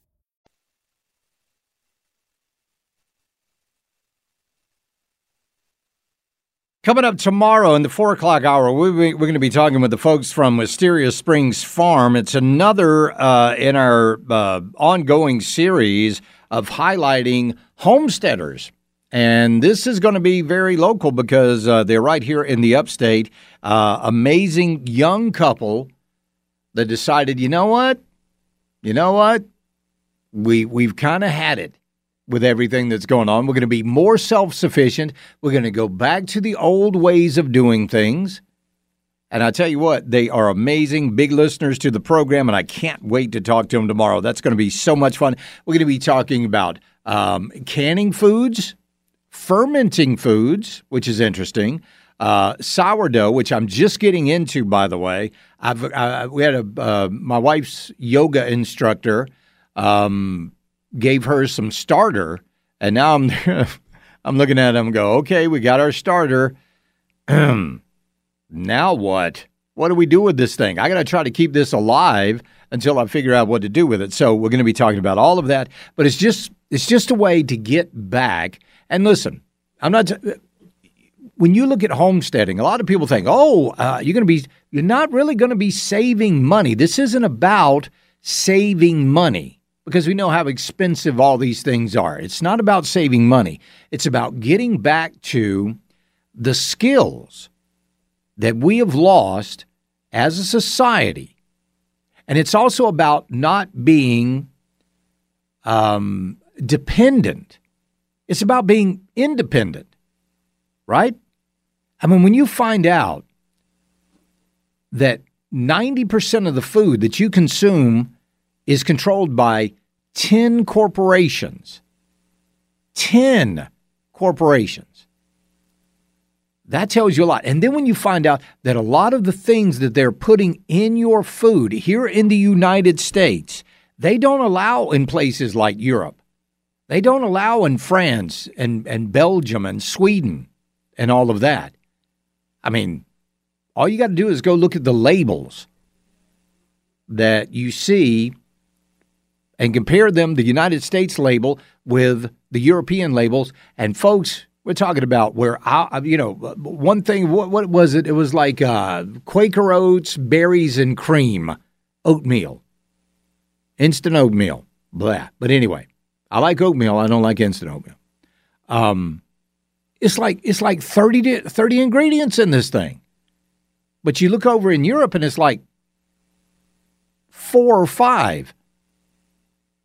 Coming 6.83 7.05
up 7.05 7.19
tomorrow 7.19 7.75
in 7.75 7.83
the 7.83 7.89
four 7.89 8.11
o'clock 8.11 8.43
hour, 8.43 8.71
we, 8.71 8.89
we're 8.89 9.19
going 9.19 9.35
to 9.35 9.39
be 9.39 9.51
talking 9.51 9.81
with 9.81 9.91
the 9.91 9.99
folks 9.99 10.31
from 10.31 10.57
Wisteria 10.57 11.11
Springs 11.11 11.63
Farm. 11.63 12.15
It's 12.15 12.33
another 12.33 13.11
uh, 13.21 13.53
in 13.53 13.75
our 13.75 14.19
uh, 14.27 14.61
ongoing 14.77 15.41
series 15.41 16.23
of 16.49 16.69
highlighting 16.69 17.55
homesteaders. 17.75 18.71
And 19.11 19.61
this 19.61 19.85
is 19.85 19.99
going 19.99 20.15
to 20.15 20.19
be 20.19 20.41
very 20.41 20.75
local 20.75 21.11
because 21.11 21.67
uh, 21.67 21.83
they're 21.83 22.01
right 22.01 22.23
here 22.23 22.41
in 22.41 22.61
the 22.61 22.75
upstate. 22.75 23.29
Uh, 23.61 23.99
amazing 24.01 24.87
young 24.87 25.31
couple 25.31 25.87
that 26.73 26.85
decided, 26.85 27.39
you 27.39 27.47
know 27.47 27.67
what? 27.67 28.01
You 28.81 28.95
know 28.95 29.11
what? 29.11 29.45
We, 30.33 30.65
we've 30.65 30.95
kind 30.95 31.23
of 31.23 31.29
had 31.29 31.59
it 31.59 31.75
with 32.27 32.43
everything 32.43 32.89
that's 32.89 33.05
going 33.05 33.29
on. 33.29 33.45
We're 33.45 33.53
going 33.53 33.61
to 33.61 33.67
be 33.67 33.83
more 33.83 34.17
self 34.17 34.53
sufficient. 34.53 35.13
We're 35.41 35.51
going 35.51 35.63
to 35.63 35.71
go 35.71 35.87
back 35.87 36.27
to 36.27 36.41
the 36.41 36.55
old 36.55 36.95
ways 36.95 37.37
of 37.37 37.51
doing 37.51 37.87
things. 37.87 38.41
And 39.31 39.43
I 39.43 39.51
tell 39.51 39.67
you 39.67 39.79
what, 39.79 40.11
they 40.11 40.29
are 40.29 40.49
amazing, 40.49 41.15
big 41.15 41.31
listeners 41.31 41.79
to 41.79 41.91
the 41.91 42.01
program, 42.01 42.49
and 42.49 42.55
I 42.55 42.63
can't 42.63 43.01
wait 43.01 43.31
to 43.31 43.39
talk 43.39 43.69
to 43.69 43.77
them 43.77 43.87
tomorrow. 43.87 44.19
That's 44.19 44.41
going 44.41 44.51
to 44.51 44.57
be 44.57 44.69
so 44.69 44.93
much 44.93 45.17
fun. 45.17 45.35
We're 45.65 45.75
going 45.75 45.79
to 45.79 45.85
be 45.85 45.99
talking 45.99 46.43
about 46.43 46.79
um, 47.05 47.49
canning 47.65 48.11
foods, 48.11 48.75
fermenting 49.29 50.17
foods, 50.17 50.83
which 50.89 51.07
is 51.07 51.21
interesting. 51.21 51.81
Uh, 52.19 52.55
sourdough, 52.59 53.31
which 53.31 53.51
I'm 53.51 53.67
just 53.67 53.99
getting 53.99 54.27
into, 54.27 54.65
by 54.65 54.87
the 54.87 54.97
way. 54.97 55.31
I've 55.59 55.83
I, 55.91 56.27
we 56.27 56.43
had 56.43 56.53
a 56.53 56.65
uh, 56.77 57.09
my 57.09 57.39
wife's 57.39 57.91
yoga 57.97 58.47
instructor 58.47 59.27
um, 59.75 60.51
gave 60.97 61.25
her 61.25 61.47
some 61.47 61.71
starter, 61.71 62.39
and 62.79 62.95
now 62.95 63.15
I'm 63.15 63.31
I'm 64.25 64.37
looking 64.37 64.59
at 64.59 64.75
him 64.75 64.91
go, 64.91 65.13
okay, 65.15 65.47
we 65.47 65.59
got 65.59 65.79
our 65.79 65.91
starter. 65.91 66.55
now 67.27 68.93
what? 68.93 69.45
What 69.73 69.87
do 69.87 69.95
we 69.95 70.05
do 70.05 70.21
with 70.21 70.37
this 70.37 70.55
thing? 70.55 70.77
I 70.77 70.89
got 70.89 70.95
to 70.95 71.03
try 71.03 71.23
to 71.23 71.31
keep 71.31 71.53
this 71.53 71.73
alive 71.73 72.43
until 72.71 72.99
I 72.99 73.05
figure 73.05 73.33
out 73.33 73.47
what 73.47 73.61
to 73.61 73.69
do 73.69 73.87
with 73.87 74.01
it. 74.01 74.13
So 74.13 74.35
we're 74.35 74.49
going 74.49 74.59
to 74.59 74.63
be 74.65 74.73
talking 74.73 74.99
about 74.99 75.17
all 75.17 75.39
of 75.39 75.47
that, 75.47 75.69
but 75.95 76.05
it's 76.05 76.17
just 76.17 76.51
it's 76.69 76.85
just 76.85 77.11
a 77.11 77.15
way 77.15 77.43
to 77.43 77.57
get 77.57 77.89
back. 77.93 78.59
And 78.89 79.03
listen, 79.03 79.41
I'm 79.81 79.91
not. 79.91 80.07
T- 80.07 80.15
when 81.35 81.55
you 81.55 81.65
look 81.65 81.83
at 81.83 81.89
homesteading, 81.89 82.59
a 82.59 82.63
lot 82.63 82.79
of 82.79 82.85
people 82.85 83.07
think, 83.07 83.25
"Oh, 83.29 83.69
uh, 83.71 83.99
you're 84.03 84.13
going 84.13 84.21
to 84.21 84.25
be 84.25 84.45
you're 84.69 84.83
not 84.83 85.11
really 85.11 85.35
going 85.35 85.49
to 85.49 85.55
be 85.55 85.71
saving 85.71 86.43
money. 86.43 86.75
This 86.75 86.99
isn't 86.99 87.23
about 87.23 87.89
saving 88.21 89.07
money." 89.07 89.60
Because 89.85 90.07
we 90.07 90.13
know 90.13 90.29
how 90.29 90.47
expensive 90.47 91.19
all 91.19 91.37
these 91.37 91.63
things 91.63 91.95
are. 91.95 92.19
It's 92.19 92.41
not 92.41 92.59
about 92.59 92.85
saving 92.85 93.27
money, 93.27 93.59
it's 93.91 94.05
about 94.05 94.39
getting 94.39 94.79
back 94.79 95.19
to 95.23 95.77
the 96.33 96.53
skills 96.53 97.49
that 98.37 98.57
we 98.57 98.77
have 98.77 98.95
lost 98.95 99.65
as 100.11 100.39
a 100.39 100.43
society. 100.43 101.35
And 102.27 102.37
it's 102.37 102.55
also 102.55 102.87
about 102.87 103.29
not 103.29 103.83
being 103.83 104.49
um, 105.63 106.37
dependent. 106.65 107.59
It's 108.27 108.41
about 108.41 108.65
being 108.65 109.01
independent, 109.15 109.95
right? 110.87 111.15
I 112.01 112.07
mean, 112.07 112.23
when 112.23 112.33
you 112.33 112.47
find 112.47 112.87
out 112.87 113.25
that 114.91 115.21
90% 115.53 116.47
of 116.47 116.55
the 116.55 116.61
food 116.61 117.01
that 117.01 117.19
you 117.19 117.29
consume 117.29 118.15
is 118.71 118.83
controlled 118.83 119.35
by 119.35 119.73
10 120.13 120.65
corporations. 120.65 121.81
10 122.95 123.69
corporations. 124.13 125.07
That 126.65 126.89
tells 126.89 127.17
you 127.17 127.23
a 127.23 127.25
lot. 127.25 127.41
And 127.43 127.61
then 127.61 127.73
when 127.73 127.85
you 127.85 127.93
find 127.93 128.25
out 128.25 128.41
that 128.63 128.77
a 128.77 128.81
lot 128.81 129.13
of 129.13 129.25
the 129.25 129.33
things 129.33 129.79
that 129.79 129.93
they're 129.93 130.13
putting 130.13 130.63
in 130.69 130.95
your 130.95 131.21
food 131.21 131.73
here 131.73 132.07
in 132.07 132.29
the 132.29 132.37
United 132.37 132.99
States, 132.99 133.63
they 133.99 134.17
don't 134.17 134.39
allow 134.39 134.89
in 134.91 135.05
places 135.05 135.53
like 135.53 135.77
Europe. 135.77 136.21
They 136.87 137.01
don't 137.01 137.23
allow 137.23 137.65
in 137.65 137.77
France 137.77 138.47
and, 138.57 138.87
and 138.87 139.11
Belgium 139.11 139.65
and 139.65 139.83
Sweden 139.83 140.47
and 140.97 141.11
all 141.11 141.29
of 141.29 141.41
that. 141.41 141.73
I 142.63 142.69
mean, 142.69 143.05
all 143.75 143.89
you 143.89 143.97
got 143.97 144.07
to 144.07 144.13
do 144.13 144.29
is 144.29 144.41
go 144.41 144.55
look 144.55 144.75
at 144.75 144.83
the 144.85 144.93
labels 144.93 145.67
that 147.09 147.53
you 147.53 147.71
see 147.71 148.33
and 149.61 149.75
compare 149.75 150.09
them, 150.09 150.33
the 150.33 150.43
United 150.43 150.81
States 150.81 151.19
label 151.19 151.59
with 151.85 152.33
the 152.49 152.59
European 152.59 153.13
labels. 153.13 153.53
And 153.77 153.95
folks, 153.95 154.47
we're 154.63 154.73
talking 154.73 155.03
about 155.03 155.35
where, 155.35 155.59
I, 155.63 156.01
you 156.03 156.17
know, 156.17 156.33
one 156.33 157.03
thing, 157.03 157.31
what, 157.31 157.51
what 157.51 157.67
was 157.67 157.93
it? 157.93 158.07
It 158.07 158.13
was 158.13 158.33
like 158.33 158.59
uh, 158.59 159.05
Quaker 159.25 159.71
oats, 159.71 160.17
berries, 160.17 160.79
and 160.79 160.97
cream, 160.97 161.55
oatmeal, 162.03 162.63
instant 163.77 164.15
oatmeal. 164.15 164.65
Blah. 164.91 165.29
But 165.39 165.51
anyway, 165.51 165.87
I 166.31 166.39
like 166.39 166.59
oatmeal. 166.59 166.97
I 166.97 167.05
don't 167.05 167.21
like 167.21 167.39
instant 167.39 167.71
oatmeal. 167.71 167.95
Um, 168.67 169.21
it's 170.01 170.17
like 170.17 170.39
it's 170.41 170.63
like 170.63 170.81
30, 170.81 171.21
to, 171.21 171.49
30 171.49 171.81
ingredients 171.81 172.39
in 172.39 172.49
this 172.49 172.71
thing. 172.71 172.99
But 174.03 174.21
you 174.21 174.29
look 174.29 174.47
over 174.47 174.71
in 174.71 174.83
Europe 174.83 175.13
and 175.13 175.23
it's 175.23 175.37
like 175.37 175.61
four 177.29 177.79
or 177.79 177.85
five. 177.85 178.55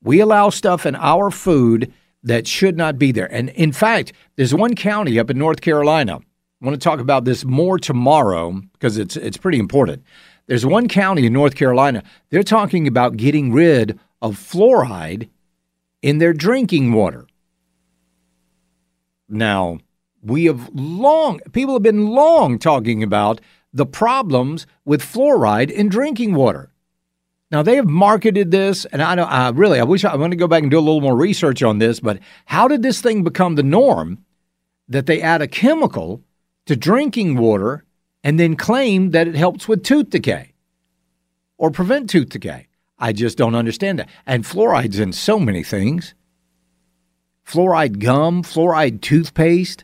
We 0.06 0.20
allow 0.20 0.50
stuff 0.50 0.86
in 0.86 0.94
our 0.94 1.32
food 1.32 1.92
that 2.22 2.46
should 2.46 2.76
not 2.76 2.96
be 2.96 3.10
there. 3.10 3.26
And 3.32 3.48
in 3.50 3.72
fact, 3.72 4.12
there's 4.36 4.54
one 4.54 4.76
county 4.76 5.18
up 5.18 5.30
in 5.30 5.36
North 5.36 5.60
Carolina. 5.60 6.18
I 6.18 6.64
want 6.64 6.80
to 6.80 6.84
talk 6.84 7.00
about 7.00 7.24
this 7.24 7.44
more 7.44 7.76
tomorrow 7.76 8.52
because 8.74 8.98
it's 8.98 9.16
it's 9.16 9.36
pretty 9.36 9.58
important. 9.58 10.04
There's 10.46 10.64
one 10.64 10.86
county 10.86 11.26
in 11.26 11.32
North 11.32 11.56
Carolina. 11.56 12.04
They're 12.30 12.44
talking 12.44 12.86
about 12.86 13.16
getting 13.16 13.52
rid 13.52 13.98
of 14.22 14.36
fluoride 14.36 15.28
in 16.02 16.18
their 16.18 16.32
drinking 16.32 16.92
water. 16.92 17.26
Now, 19.28 19.80
we 20.22 20.44
have 20.44 20.70
long 20.72 21.40
people 21.50 21.74
have 21.74 21.82
been 21.82 22.06
long 22.06 22.60
talking 22.60 23.02
about 23.02 23.40
the 23.72 23.86
problems 23.86 24.68
with 24.84 25.02
fluoride 25.02 25.72
in 25.72 25.88
drinking 25.88 26.36
water. 26.36 26.70
Now 27.56 27.62
they 27.62 27.76
have 27.76 27.88
marketed 27.88 28.50
this, 28.50 28.84
and 28.84 29.02
I 29.02 29.14
don't. 29.14 29.32
I 29.32 29.48
really, 29.48 29.80
I 29.80 29.84
wish 29.84 30.04
I, 30.04 30.10
I 30.10 30.16
want 30.16 30.32
to 30.32 30.36
go 30.36 30.46
back 30.46 30.60
and 30.60 30.70
do 30.70 30.78
a 30.78 30.78
little 30.78 31.00
more 31.00 31.16
research 31.16 31.62
on 31.62 31.78
this. 31.78 32.00
But 32.00 32.18
how 32.44 32.68
did 32.68 32.82
this 32.82 33.00
thing 33.00 33.24
become 33.24 33.54
the 33.54 33.62
norm 33.62 34.22
that 34.88 35.06
they 35.06 35.22
add 35.22 35.40
a 35.40 35.48
chemical 35.48 36.22
to 36.66 36.76
drinking 36.76 37.38
water 37.38 37.86
and 38.22 38.38
then 38.38 38.56
claim 38.56 39.12
that 39.12 39.26
it 39.26 39.36
helps 39.36 39.66
with 39.66 39.82
tooth 39.82 40.10
decay 40.10 40.52
or 41.56 41.70
prevent 41.70 42.10
tooth 42.10 42.28
decay? 42.28 42.66
I 42.98 43.14
just 43.14 43.38
don't 43.38 43.54
understand 43.54 44.00
that. 44.00 44.10
And 44.26 44.44
fluoride's 44.44 44.98
in 44.98 45.14
so 45.14 45.38
many 45.38 45.62
things: 45.62 46.14
fluoride 47.46 48.00
gum, 48.00 48.42
fluoride 48.42 49.00
toothpaste, 49.00 49.82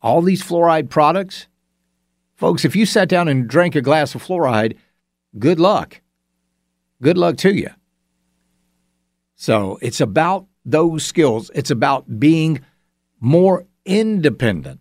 all 0.00 0.22
these 0.22 0.42
fluoride 0.42 0.88
products. 0.88 1.48
Folks, 2.34 2.64
if 2.64 2.74
you 2.74 2.86
sat 2.86 3.10
down 3.10 3.28
and 3.28 3.46
drank 3.46 3.74
a 3.74 3.82
glass 3.82 4.14
of 4.14 4.26
fluoride, 4.26 4.74
good 5.38 5.60
luck 5.60 6.00
good 7.02 7.18
luck 7.18 7.36
to 7.38 7.54
you. 7.54 7.70
So 9.36 9.78
it's 9.80 10.00
about 10.00 10.46
those 10.64 11.04
skills. 11.04 11.50
It's 11.54 11.70
about 11.70 12.18
being 12.18 12.60
more 13.20 13.66
independent. 13.84 14.80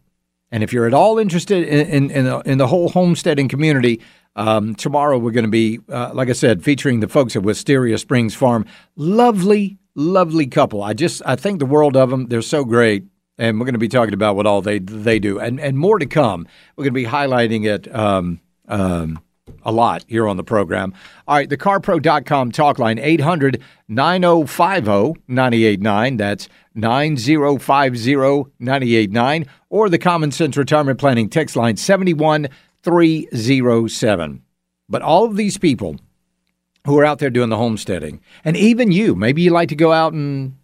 And 0.51 0.63
if 0.63 0.71
you're 0.71 0.87
at 0.87 0.93
all 0.93 1.19
interested 1.19 1.67
in, 1.67 1.87
in, 1.87 2.11
in, 2.11 2.25
the, 2.25 2.39
in 2.39 2.57
the 2.57 2.67
whole 2.67 2.89
homesteading 2.89 3.49
community, 3.49 4.01
um, 4.35 4.75
tomorrow 4.75 5.17
we're 5.17 5.31
going 5.31 5.45
to 5.45 5.51
be, 5.51 5.79
uh, 5.89 6.11
like 6.13 6.29
I 6.29 6.33
said, 6.33 6.63
featuring 6.63 6.99
the 6.99 7.07
folks 7.07 7.35
at 7.35 7.43
Wisteria 7.43 7.97
Springs 7.97 8.35
Farm. 8.35 8.65
Lovely, 8.95 9.77
lovely 9.95 10.47
couple. 10.47 10.83
I 10.83 10.93
just 10.93 11.21
I 11.25 11.35
think 11.35 11.59
the 11.59 11.65
world 11.65 11.97
of 11.97 12.11
them. 12.11 12.27
They're 12.27 12.43
so 12.43 12.63
great, 12.63 13.03
and 13.37 13.59
we're 13.59 13.65
going 13.65 13.73
to 13.73 13.79
be 13.79 13.87
talking 13.87 14.13
about 14.13 14.35
what 14.35 14.45
all 14.45 14.61
they 14.61 14.77
they 14.79 15.17
do, 15.17 15.39
and 15.39 15.59
and 15.59 15.77
more 15.77 15.97
to 15.97 16.05
come. 16.05 16.47
We're 16.75 16.83
going 16.83 16.93
to 16.93 16.99
be 16.99 17.05
highlighting 17.05 17.65
it. 17.65 17.93
Um, 17.93 18.39
um, 18.67 19.19
a 19.63 19.71
lot 19.71 20.03
here 20.07 20.27
on 20.27 20.37
the 20.37 20.43
program. 20.43 20.93
All 21.27 21.35
right, 21.35 21.49
the 21.49 21.57
carpro.com 21.57 22.51
talk 22.51 22.77
line 22.79 22.97
800 22.99 23.61
9050 23.87 25.21
989. 25.27 26.17
That's 26.17 26.47
9050 26.75 28.51
989. 28.59 29.45
Or 29.69 29.89
the 29.89 29.97
Common 29.97 30.31
Sense 30.31 30.55
Retirement 30.57 30.99
Planning 30.99 31.29
text 31.29 31.55
line 31.55 31.77
71307. 31.77 34.43
But 34.89 35.01
all 35.01 35.25
of 35.25 35.35
these 35.35 35.57
people 35.57 35.97
who 36.85 36.97
are 36.97 37.05
out 37.05 37.19
there 37.19 37.29
doing 37.29 37.49
the 37.49 37.57
homesteading, 37.57 38.21
and 38.45 38.55
even 38.55 38.91
you, 38.91 39.15
maybe 39.15 39.41
you 39.41 39.51
like 39.51 39.67
to 39.69 39.75
go 39.75 39.91
out 39.91 40.13
and, 40.13 40.55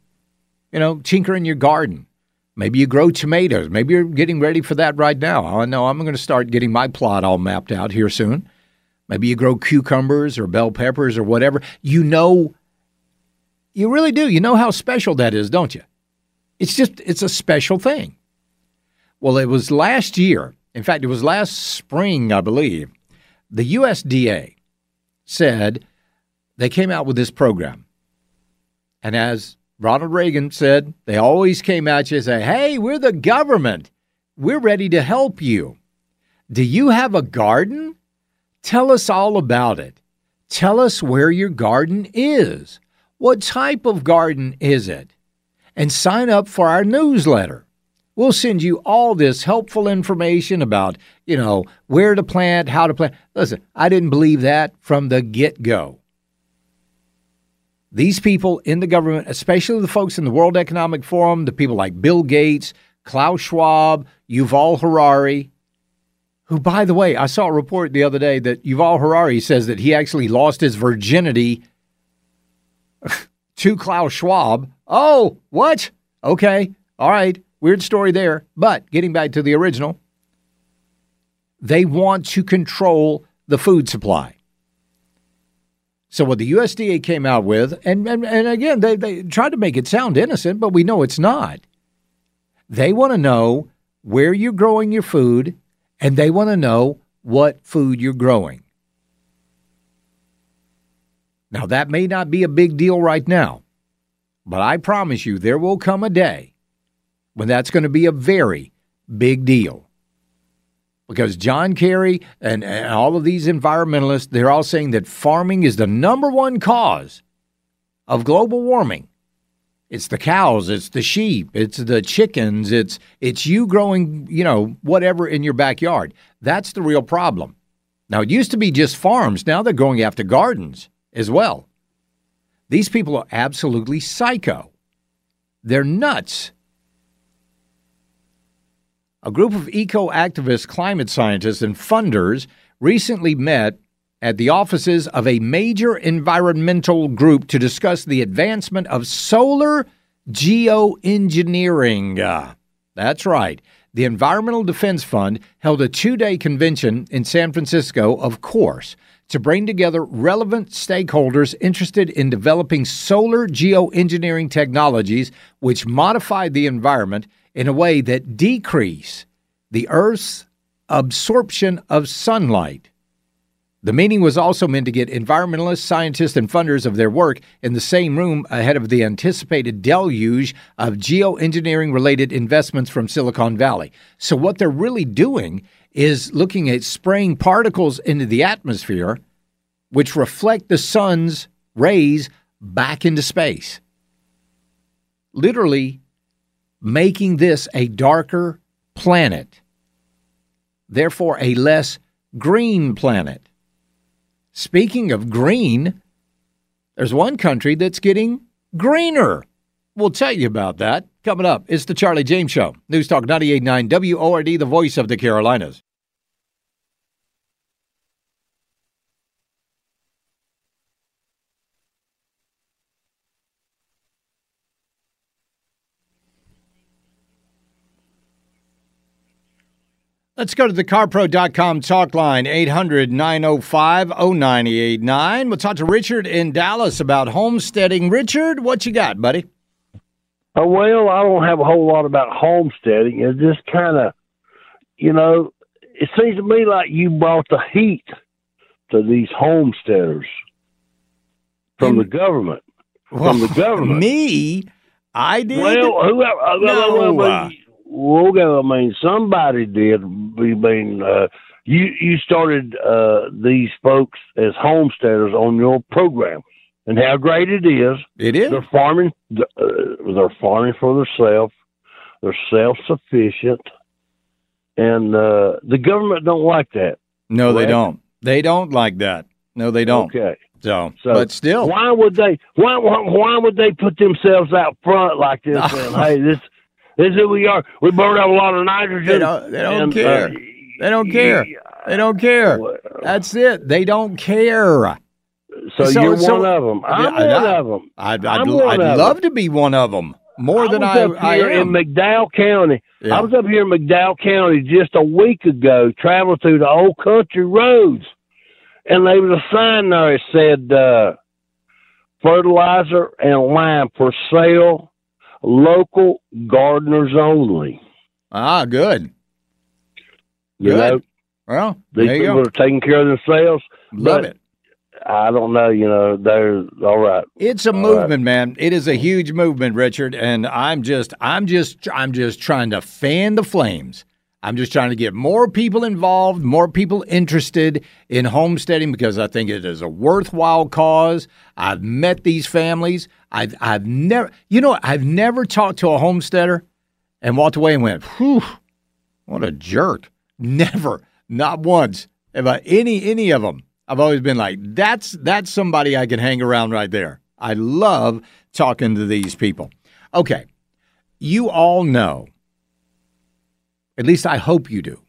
you 0.71 0.79
know, 0.79 0.99
tinker 0.99 1.35
in 1.35 1.43
your 1.43 1.55
garden. 1.55 2.07
Maybe 2.55 2.79
you 2.79 2.87
grow 2.87 3.09
tomatoes. 3.09 3.69
Maybe 3.69 3.95
you're 3.95 4.03
getting 4.03 4.39
ready 4.39 4.61
for 4.61 4.75
that 4.75 4.95
right 4.95 5.17
now. 5.17 5.59
I 5.59 5.65
know 5.65 5.87
I'm 5.87 5.97
going 5.99 6.13
to 6.13 6.21
start 6.21 6.51
getting 6.51 6.71
my 6.71 6.87
plot 6.87 7.23
all 7.23 7.39
mapped 7.39 7.71
out 7.71 7.91
here 7.91 8.09
soon. 8.09 8.47
Maybe 9.09 9.27
you 9.27 9.35
grow 9.35 9.55
cucumbers 9.55 10.39
or 10.39 10.47
bell 10.47 10.71
peppers 10.71 11.17
or 11.17 11.23
whatever. 11.23 11.61
You 11.81 12.03
know, 12.03 12.53
you 13.73 13.91
really 13.91 14.11
do. 14.11 14.29
You 14.29 14.39
know 14.39 14.55
how 14.55 14.71
special 14.71 15.15
that 15.15 15.33
is, 15.33 15.49
don't 15.49 15.75
you? 15.75 15.83
It's 16.59 16.75
just, 16.75 16.99
it's 17.01 17.21
a 17.21 17.29
special 17.29 17.79
thing. 17.79 18.15
Well, 19.19 19.37
it 19.37 19.45
was 19.45 19.71
last 19.71 20.17
year. 20.17 20.53
In 20.73 20.83
fact, 20.83 21.03
it 21.03 21.07
was 21.07 21.23
last 21.23 21.51
spring, 21.51 22.31
I 22.31 22.41
believe. 22.41 22.91
The 23.51 23.75
USDA 23.75 24.55
said 25.25 25.85
they 26.57 26.69
came 26.69 26.91
out 26.91 27.05
with 27.05 27.15
this 27.15 27.31
program. 27.31 27.85
And 29.01 29.15
as 29.15 29.57
Ronald 29.79 30.13
Reagan 30.13 30.51
said, 30.51 30.93
they 31.05 31.17
always 31.17 31.61
came 31.61 31.87
at 31.87 32.09
you 32.09 32.17
and 32.17 32.25
say, 32.25 32.41
hey, 32.41 32.77
we're 32.77 32.99
the 32.99 33.11
government. 33.11 33.91
We're 34.37 34.59
ready 34.59 34.89
to 34.89 35.01
help 35.01 35.41
you. 35.41 35.77
Do 36.51 36.63
you 36.63 36.89
have 36.89 37.13
a 37.13 37.21
garden? 37.21 37.95
Tell 38.63 38.91
us 38.91 39.09
all 39.09 39.37
about 39.37 39.77
it. 39.77 40.01
Tell 40.49 40.79
us 40.79 41.03
where 41.03 41.29
your 41.29 41.49
garden 41.49 42.07
is. 42.13 42.79
What 43.17 43.41
type 43.41 43.85
of 43.85 44.03
garden 44.03 44.55
is 44.59 44.87
it? 44.87 45.13
And 45.75 45.91
sign 45.91 46.29
up 46.29 46.47
for 46.47 46.69
our 46.69 46.83
newsletter. 46.83 47.65
We'll 48.15 48.31
send 48.31 48.61
you 48.61 48.77
all 48.85 49.15
this 49.15 49.43
helpful 49.43 49.87
information 49.87 50.61
about, 50.61 50.97
you 51.25 51.35
know, 51.35 51.65
where 51.87 52.15
to 52.15 52.23
plant, 52.23 52.69
how 52.69 52.87
to 52.87 52.93
plant. 52.93 53.15
Listen, 53.35 53.61
I 53.75 53.89
didn't 53.89 54.11
believe 54.11 54.41
that 54.41 54.73
from 54.79 55.09
the 55.09 55.21
get 55.21 55.61
go. 55.61 55.99
These 57.91 58.19
people 58.19 58.59
in 58.59 58.79
the 58.79 58.87
government, 58.87 59.27
especially 59.27 59.81
the 59.81 59.87
folks 59.87 60.17
in 60.17 60.25
the 60.25 60.31
World 60.31 60.55
Economic 60.55 61.03
Forum, 61.03 61.45
the 61.45 61.51
people 61.51 61.75
like 61.75 61.99
Bill 61.99 62.23
Gates, 62.23 62.73
Klaus 63.03 63.41
Schwab, 63.41 64.07
Yuval 64.29 64.79
Harari, 64.79 65.51
who, 66.45 66.59
by 66.59 66.85
the 66.85 66.93
way, 66.93 67.15
I 67.15 67.25
saw 67.25 67.47
a 67.47 67.51
report 67.53 67.93
the 67.93 68.03
other 68.03 68.19
day 68.19 68.39
that 68.39 68.63
Yuval 68.63 68.99
Harari 68.99 69.39
says 69.39 69.67
that 69.67 69.79
he 69.79 69.93
actually 69.93 70.27
lost 70.27 70.61
his 70.61 70.75
virginity 70.75 71.63
to 73.57 73.75
Klaus 73.75 74.13
Schwab. 74.13 74.71
Oh, 74.87 75.37
what? 75.49 75.89
Okay. 76.23 76.75
All 76.99 77.09
right. 77.09 77.41
Weird 77.61 77.81
story 77.81 78.11
there. 78.11 78.45
But 78.57 78.89
getting 78.91 79.13
back 79.13 79.31
to 79.33 79.41
the 79.41 79.55
original, 79.55 79.99
they 81.61 81.85
want 81.85 82.25
to 82.27 82.43
control 82.43 83.25
the 83.47 83.57
food 83.57 83.87
supply. 83.87 84.35
So 86.09 86.25
what 86.25 86.37
the 86.37 86.51
USDA 86.51 87.01
came 87.01 87.25
out 87.25 87.43
with, 87.43 87.79
and, 87.85 88.07
and, 88.07 88.23
and 88.23 88.47
again, 88.47 88.81
they, 88.81 88.95
they 88.95 89.23
tried 89.23 89.49
to 89.49 89.57
make 89.57 89.75
it 89.75 89.87
sound 89.87 90.17
innocent, 90.17 90.59
but 90.59 90.69
we 90.69 90.83
know 90.83 91.01
it's 91.01 91.17
not. 91.17 91.61
They 92.69 92.93
want 92.93 93.13
to 93.13 93.17
know 93.17 93.69
where 94.03 94.33
you're 94.33 94.51
growing 94.51 94.91
your 94.91 95.01
food 95.01 95.57
and 95.99 96.17
they 96.17 96.29
want 96.29 96.49
to 96.49 96.57
know 96.57 96.99
what 97.21 97.65
food 97.65 98.01
you're 98.01 98.13
growing. 98.13 98.63
Now, 101.51 101.65
that 101.67 101.89
may 101.89 102.07
not 102.07 102.31
be 102.31 102.43
a 102.43 102.49
big 102.49 102.77
deal 102.77 103.01
right 103.01 103.27
now, 103.27 103.63
but 104.45 104.61
I 104.61 104.77
promise 104.77 105.25
you 105.25 105.37
there 105.37 105.59
will 105.59 105.77
come 105.77 106.03
a 106.03 106.09
day 106.09 106.53
when 107.33 107.47
that's 107.47 107.69
going 107.69 107.83
to 107.83 107.89
be 107.89 108.05
a 108.05 108.11
very 108.11 108.73
big 109.17 109.45
deal. 109.45 109.87
Because 111.07 111.37
John 111.37 111.73
Kerry 111.73 112.21
and, 112.41 112.63
and 112.63 112.87
all 112.87 113.15
of 113.15 113.23
these 113.23 113.47
environmentalists, 113.47 114.29
they're 114.29 114.49
all 114.49 114.63
saying 114.63 114.91
that 114.91 115.05
farming 115.05 115.63
is 115.63 115.75
the 115.75 115.85
number 115.85 116.29
one 116.29 116.59
cause 116.59 117.21
of 118.07 118.23
global 118.23 118.63
warming. 118.63 119.07
It's 119.93 120.07
the 120.07 120.17
cows, 120.17 120.69
it's 120.69 120.89
the 120.89 121.03
sheep, 121.03 121.51
it's 121.53 121.77
the 121.77 122.01
chickens, 122.01 122.71
it's 122.71 122.97
it's 123.21 123.45
you 123.45 123.67
growing, 123.67 124.27
you 124.27 124.43
know, 124.43 124.75
whatever 124.81 125.27
in 125.27 125.43
your 125.43 125.53
backyard. 125.53 126.15
That's 126.41 126.73
the 126.73 126.81
real 126.81 127.03
problem. 127.03 127.55
Now 128.09 128.21
it 128.21 128.31
used 128.31 128.49
to 128.49 128.57
be 128.57 128.71
just 128.71 128.97
farms, 128.97 129.45
now 129.45 129.61
they're 129.61 129.71
going 129.71 130.01
after 130.01 130.23
gardens 130.23 130.89
as 131.13 131.29
well. 131.29 131.69
These 132.69 132.89
people 132.89 133.15
are 133.15 133.27
absolutely 133.31 133.99
psycho. 133.99 134.71
They're 135.63 135.83
nuts. 135.83 136.53
A 139.21 139.29
group 139.29 139.53
of 139.53 139.69
eco 139.69 140.09
activists, 140.09 140.67
climate 140.67 141.11
scientists, 141.11 141.61
and 141.61 141.75
funders 141.75 142.47
recently 142.79 143.35
met 143.35 143.77
at 144.23 144.37
the 144.37 144.47
offices 144.47 145.07
of 145.09 145.27
a 145.27 145.37
major 145.39 145.97
environmental 145.97 147.09
group 147.09 147.45
to 147.49 147.59
discuss 147.59 148.05
the 148.05 148.21
advancement 148.21 148.87
of 148.87 149.05
solar 149.05 149.85
geoengineering. 150.31 152.15
That's 152.95 153.25
right. 153.25 153.61
The 153.93 154.05
Environmental 154.05 154.63
Defense 154.63 155.03
Fund 155.03 155.41
held 155.59 155.81
a 155.81 155.89
two 155.89 156.15
day 156.15 156.37
convention 156.37 157.05
in 157.11 157.25
San 157.25 157.51
Francisco, 157.51 158.15
of 158.15 158.39
course, 158.39 158.95
to 159.27 159.41
bring 159.41 159.65
together 159.67 160.05
relevant 160.05 160.69
stakeholders 160.69 161.53
interested 161.59 162.09
in 162.09 162.29
developing 162.29 162.85
solar 162.85 163.45
geoengineering 163.45 164.49
technologies 164.49 165.33
which 165.59 165.85
modify 165.85 166.47
the 166.47 166.65
environment 166.65 167.27
in 167.53 167.67
a 167.67 167.73
way 167.73 167.99
that 167.99 168.37
decrease 168.37 169.25
the 169.69 169.85
Earth's 169.89 170.45
absorption 170.87 171.81
of 171.89 172.07
sunlight. 172.07 172.89
The 173.85 173.91
meeting 173.91 174.21
was 174.21 174.37
also 174.37 174.65
meant 174.65 174.85
to 174.85 174.93
get 174.93 175.09
environmentalists, 175.09 175.79
scientists, 175.79 176.37
and 176.37 176.49
funders 176.49 176.85
of 176.85 176.95
their 176.95 177.09
work 177.09 177.41
in 177.61 177.73
the 177.73 177.81
same 177.81 178.17
room 178.17 178.45
ahead 178.49 178.77
of 178.77 178.87
the 178.87 179.03
anticipated 179.03 179.81
deluge 179.81 180.55
of 180.77 180.93
geoengineering 180.93 181.91
related 181.91 182.31
investments 182.31 182.89
from 182.89 183.09
Silicon 183.09 183.57
Valley. 183.57 183.91
So, 184.17 184.37
what 184.37 184.57
they're 184.57 184.69
really 184.69 185.03
doing 185.03 185.63
is 185.91 186.33
looking 186.33 186.69
at 186.69 186.83
spraying 186.83 187.35
particles 187.35 187.99
into 187.99 188.25
the 188.25 188.41
atmosphere, 188.41 189.19
which 189.89 190.15
reflect 190.15 190.69
the 190.69 190.77
sun's 190.77 191.49
rays 191.75 192.29
back 192.61 193.03
into 193.03 193.21
space. 193.21 193.81
Literally 195.33 195.99
making 196.81 197.35
this 197.35 197.67
a 197.73 197.89
darker 197.89 198.61
planet, 198.95 199.59
therefore, 200.87 201.37
a 201.41 201.53
less 201.55 201.99
green 202.37 202.95
planet. 202.95 203.49
Speaking 204.55 205.11
of 205.11 205.31
green, 205.31 205.99
there's 206.95 207.11
one 207.11 207.37
country 207.37 207.73
that's 207.73 207.99
getting 207.99 208.41
greener. 208.77 209.43
We'll 209.95 210.11
tell 210.11 210.31
you 210.31 210.45
about 210.45 210.77
that 210.77 211.07
coming 211.23 211.47
up. 211.47 211.65
It's 211.67 211.85
the 211.85 211.95
Charlie 211.95 212.23
James 212.23 212.51
Show. 212.51 212.75
News 212.87 213.07
Talk 213.07 213.25
98.9 213.25 214.15
WORD, 214.15 214.59
the 214.59 214.65
voice 214.65 214.99
of 214.99 215.07
the 215.07 215.17
Carolinas. 215.17 215.81
Let's 230.35 230.55
go 230.55 230.65
to 230.65 230.73
the 230.73 230.83
carpro.com 230.83 231.81
talk 231.81 232.15
line, 232.15 232.47
800 232.47 233.11
905 233.11 234.07
0989. 234.09 235.47
We'll 235.49 235.57
talk 235.57 235.75
to 235.77 235.85
Richard 235.85 236.25
in 236.25 236.51
Dallas 236.51 236.99
about 236.99 237.27
homesteading. 237.27 238.09
Richard, 238.09 238.59
what 238.61 238.83
you 238.83 238.91
got, 238.93 239.21
buddy? 239.21 239.45
Uh, 240.59 240.65
well, 240.65 241.09
I 241.09 241.21
don't 241.21 241.43
have 241.43 241.59
a 241.59 241.63
whole 241.63 241.85
lot 241.87 242.05
about 242.05 242.29
homesteading. 242.35 243.19
It's 243.21 243.39
just 243.39 243.63
kind 243.71 243.95
of, 243.95 244.13
you 244.97 245.13
know, 245.13 245.53
it 245.81 246.09
seems 246.19 246.37
to 246.37 246.43
me 246.43 246.65
like 246.65 246.89
you 246.89 247.11
brought 247.11 247.45
the 247.51 247.59
heat 247.71 248.05
to 248.89 249.03
these 249.03 249.29
homesteaders 249.37 250.25
from 251.77 251.97
the 251.97 252.05
government. 252.05 252.63
From 253.09 253.39
the 253.39 253.47
government. 253.55 253.99
Me? 253.99 254.63
I 255.13 255.43
did. 255.43 255.59
Well, 255.59 256.03
whoever. 256.09 256.39
uh, 256.41 256.57
No. 256.57 257.13
well, 257.13 257.51
okay, 257.93 258.41
I 258.41 258.61
mean, 258.61 258.95
somebody 259.01 259.65
did. 259.65 260.03
I 260.03 260.07
mean, 260.07 261.01
uh, 261.01 261.27
you 261.65 261.91
you 261.99 262.17
started 262.17 262.75
uh, 262.75 263.29
these 263.31 263.69
folks 263.81 264.19
as 264.37 264.53
homesteaders 264.57 265.33
on 265.33 265.57
your 265.57 265.83
program, 265.91 266.41
and 266.87 266.97
how 266.97 267.17
great 267.17 267.49
it 267.49 267.65
is. 267.65 267.97
It 268.17 268.35
is. 268.35 268.51
They're 268.51 268.67
farming. 268.71 269.11
Uh, 269.35 269.43
they're 270.13 270.35
farming 270.41 270.73
for 270.79 271.05
themselves. 271.05 271.53
They're 272.21 272.37
self 272.51 272.77
sufficient, 272.87 273.61
and 274.77 275.15
uh, 275.15 275.57
the 275.63 275.77
government 275.77 276.25
don't 276.25 276.43
like 276.43 276.71
that. 276.73 276.97
No, 277.29 277.53
they 277.53 277.65
don't. 277.65 277.99
They 278.21 278.41
don't 278.41 278.71
like 278.71 278.99
that. 278.99 279.25
No, 279.55 279.71
they 279.71 279.85
don't. 279.85 280.05
Okay. 280.15 280.37
So, 280.61 280.93
So, 281.03 281.13
but 281.13 281.29
still, 281.29 281.67
why 281.67 281.91
would 281.91 282.15
they? 282.15 282.39
Why, 282.55 282.77
why 282.77 283.01
why 283.01 283.37
would 283.37 283.57
they 283.57 283.71
put 283.71 283.97
themselves 283.97 284.53
out 284.53 284.77
front 284.83 285.19
like 285.19 285.43
this? 285.43 285.61
hey, 285.95 286.19
this 286.21 286.39
this 286.97 287.07
is 287.09 287.15
who 287.15 287.29
we 287.29 287.47
are. 287.47 287.63
We 287.81 287.91
burn 287.91 288.17
out 288.17 288.29
a 288.29 288.33
lot 288.33 288.53
of 288.55 288.65
nitrogen. 288.65 289.07
They 289.07 289.19
don't, 289.19 289.51
they 289.51 289.61
don't 289.61 289.81
and, 289.83 289.93
care. 289.93 290.25
uh, 290.25 290.33
they 290.79 290.89
don't 290.89 291.11
care. 291.11 291.45
They 291.87 291.97
don't 291.97 292.19
care. 292.19 292.59
That's 293.01 293.35
it. 293.35 293.67
They 293.67 293.85
don't 293.85 294.15
care. 294.17 294.97
So, 295.77 295.87
you're 295.89 296.15
one 296.17 296.45
of 296.45 296.63
them. 296.63 296.83
I'm 296.85 297.03
Yeah, 297.03 297.11
one 297.11 297.45
I- 297.45 297.57
of 297.57 297.67
them. 297.67 297.91
I'd, 297.97 298.25
I'd, 298.25 298.47
one 298.49 298.81
I'd 298.81 298.97
love 298.97 299.17
them. 299.21 299.29
to 299.29 299.31
be 299.31 299.49
one 299.49 299.73
of 299.73 299.91
them 299.91 300.15
more 300.39 300.67
than 300.67 300.81
I, 300.83 301.01
up 301.03 301.23
I 301.23 301.35
here 301.35 301.49
am. 301.51 301.75
in 301.75 301.93
McDowell 301.93 302.31
County. 302.31 302.81
Yeah. 303.01 303.17
I 303.17 303.21
was 303.21 303.33
up 303.33 303.45
here 303.45 303.61
in 303.61 303.67
McDowell 303.69 304.17
County 304.17 304.61
just 304.61 304.95
a 304.95 305.03
week 305.03 305.45
ago, 305.45 305.91
traveling 305.99 306.39
through 306.41 306.57
the 306.59 306.67
old 306.67 306.95
country 307.03 307.45
roads, 307.45 308.03
and 308.85 309.05
there 309.05 309.21
was 309.21 309.39
a 309.39 309.55
sign 309.55 309.89
there 309.91 310.17
that 310.17 310.21
said 310.31 310.75
uh, 310.75 311.15
fertilizer 312.21 313.11
and 313.19 313.53
lime 313.53 313.89
for 313.97 314.13
sale, 314.31 314.91
local 315.43 316.21
gardeners 316.47 317.11
only. 317.19 317.79
ah, 318.31 318.65
good. 318.65 319.11
You 320.59 320.71
Good. 320.71 320.77
know, 320.93 321.01
Well, 321.47 321.77
these 321.93 322.09
people 322.09 322.35
go. 322.35 322.39
are 322.41 322.51
taking 322.51 322.79
care 322.81 323.01
of 323.01 323.19
themselves. 323.27 323.63
Love 323.91 324.21
but 324.21 324.25
it. 324.25 324.37
I 325.05 325.31
don't 325.31 325.51
know. 325.51 325.69
You 325.69 325.87
know, 325.87 326.15
they're 326.15 326.63
all 326.87 326.99
right. 326.99 327.25
It's 327.37 327.65
a 327.65 327.73
All 327.73 327.79
movement, 327.79 328.23
man. 328.23 328.55
It 328.57 328.71
is 328.71 328.87
a 328.87 328.95
huge 328.95 329.33
movement, 329.33 329.75
Richard, 329.75 330.15
and 330.15 330.47
I'm 330.47 330.81
just 330.83 331.13
I'm 331.19 331.45
just 331.45 331.87
I'm 331.93 332.13
just 332.13 332.39
trying 332.41 332.69
to 332.69 332.81
fan 332.81 333.35
the 333.35 333.43
flames. 333.43 334.05
I'm 334.43 334.57
just 334.57 334.73
trying 334.73 334.89
to 334.89 334.95
get 334.95 335.13
more 335.13 335.49
people 335.49 335.85
involved, 335.85 336.43
more 336.43 336.67
people 336.67 337.05
interested 337.07 337.83
in 338.09 338.25
homesteading 338.25 338.91
because 338.91 339.17
I 339.17 339.27
think 339.27 339.49
it 339.49 339.63
is 339.63 339.81
a 339.81 339.87
worthwhile 339.87 340.67
cause. 340.67 341.29
I've 341.55 341.81
met 341.81 342.25
these 342.25 342.45
families. 342.45 343.07
I've 343.31 343.55
I've 343.61 343.87
never 343.87 344.29
you 344.49 344.59
know, 344.61 344.77
I've 344.83 345.03
never 345.03 345.45
talked 345.45 345.79
to 345.79 345.91
a 345.91 345.97
homesteader 345.97 346.65
and 347.21 347.37
walked 347.37 347.55
away 347.55 347.73
and 347.73 347.81
went, 347.81 348.03
"Whew, 348.03 348.43
what 349.25 349.43
a 349.43 349.51
jerk." 349.51 350.11
Never, 350.37 351.01
not 351.29 351.61
once. 351.61 352.07
About 352.35 352.61
any 352.65 353.03
any 353.03 353.31
of 353.31 353.43
them. 353.43 353.63
I've 353.87 353.99
always 353.99 354.21
been 354.21 354.37
like, 354.37 354.57
that's 354.59 355.11
that's 355.21 355.51
somebody 355.51 355.95
I 355.95 356.05
can 356.05 356.19
hang 356.19 356.41
around 356.41 356.71
right 356.71 356.91
there. 356.91 357.21
I 357.37 357.53
love 357.53 358.21
talking 358.51 358.95
to 358.95 359.05
these 359.05 359.35
people. 359.35 359.69
Okay. 360.13 360.45
You 361.19 361.49
all 361.49 361.83
know, 361.83 362.27
at 363.97 364.05
least 364.05 364.25
I 364.25 364.37
hope 364.37 364.69
you 364.69 364.81
do, 364.81 365.01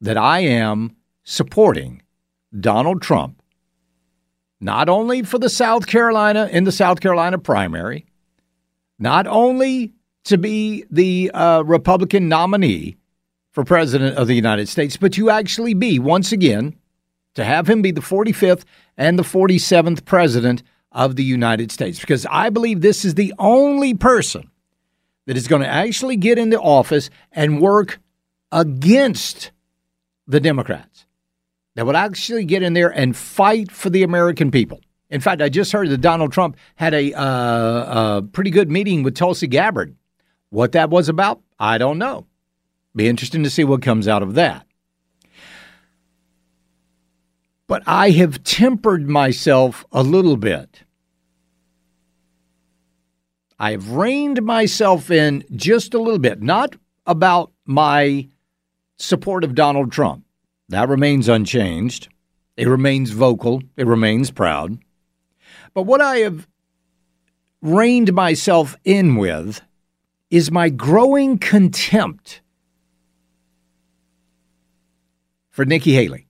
that 0.00 0.16
I 0.16 0.40
am 0.40 0.96
supporting 1.24 2.02
Donald 2.58 3.02
Trump, 3.02 3.42
not 4.60 4.88
only 4.88 5.22
for 5.22 5.38
the 5.38 5.50
South 5.50 5.86
Carolina 5.86 6.48
in 6.50 6.64
the 6.64 6.72
South 6.72 7.00
Carolina 7.00 7.38
primary, 7.38 8.06
not 8.98 9.26
only 9.26 9.92
to 10.24 10.38
be 10.38 10.84
the 10.90 11.30
uh, 11.32 11.62
Republican 11.62 12.28
nominee 12.28 12.96
for 13.52 13.64
president 13.64 14.16
of 14.16 14.26
the 14.26 14.34
United 14.34 14.68
States, 14.68 14.96
but 14.96 15.16
you 15.16 15.30
actually 15.30 15.74
be, 15.74 15.98
once 15.98 16.32
again, 16.32 16.76
to 17.34 17.44
have 17.44 17.68
him 17.68 17.82
be 17.82 17.90
the 17.90 18.00
45th 18.00 18.64
and 18.96 19.18
the 19.18 19.22
47th 19.22 20.04
president 20.04 20.62
of 20.92 21.16
the 21.16 21.24
United 21.24 21.70
States. 21.70 22.00
Because 22.00 22.26
I 22.30 22.50
believe 22.50 22.80
this 22.80 23.04
is 23.04 23.14
the 23.14 23.32
only 23.38 23.94
person 23.94 24.50
that 25.26 25.36
is 25.36 25.48
going 25.48 25.62
to 25.62 25.68
actually 25.68 26.16
get 26.16 26.38
into 26.38 26.58
office 26.60 27.10
and 27.32 27.60
work 27.60 27.98
against 28.52 29.50
the 30.26 30.40
Democrats, 30.40 31.06
that 31.74 31.84
would 31.84 31.96
actually 31.96 32.44
get 32.44 32.62
in 32.62 32.72
there 32.72 32.88
and 32.88 33.16
fight 33.16 33.70
for 33.70 33.90
the 33.90 34.02
American 34.02 34.50
people. 34.50 34.80
In 35.10 35.20
fact, 35.20 35.42
I 35.42 35.48
just 35.48 35.72
heard 35.72 35.90
that 35.90 36.00
Donald 36.00 36.32
Trump 36.32 36.56
had 36.74 36.94
a, 36.94 37.12
uh, 37.12 38.18
a 38.18 38.22
pretty 38.22 38.50
good 38.50 38.70
meeting 38.70 39.02
with 39.02 39.14
Tulsi 39.14 39.46
Gabbard. 39.46 39.94
What 40.50 40.72
that 40.72 40.90
was 40.90 41.08
about, 41.08 41.40
I 41.58 41.78
don't 41.78 41.98
know. 41.98 42.26
Be 42.94 43.08
interesting 43.08 43.42
to 43.44 43.50
see 43.50 43.62
what 43.62 43.82
comes 43.82 44.08
out 44.08 44.22
of 44.22 44.34
that. 44.34 44.66
But 47.66 47.82
I 47.86 48.10
have 48.10 48.42
tempered 48.42 49.08
myself 49.08 49.84
a 49.92 50.02
little 50.02 50.36
bit. 50.36 50.82
I 53.58 53.70
have 53.70 53.92
reined 53.92 54.42
myself 54.42 55.10
in 55.10 55.44
just 55.54 55.94
a 55.94 55.98
little 55.98 56.18
bit, 56.18 56.42
not 56.42 56.76
about 57.06 57.52
my 57.64 58.28
support 58.96 59.44
of 59.44 59.54
Donald 59.54 59.90
Trump. 59.92 60.24
That 60.68 60.88
remains 60.88 61.28
unchanged. 61.28 62.08
It 62.56 62.68
remains 62.68 63.10
vocal. 63.10 63.62
It 63.76 63.86
remains 63.86 64.30
proud. 64.30 64.78
But 65.72 65.82
what 65.82 66.00
I 66.00 66.18
have 66.18 66.46
reined 67.62 68.12
myself 68.12 68.76
in 68.84 69.16
with 69.16 69.62
is 70.30 70.50
my 70.50 70.68
growing 70.68 71.38
contempt 71.38 72.42
for 75.50 75.64
Nikki 75.64 75.92
Haley. 75.92 76.26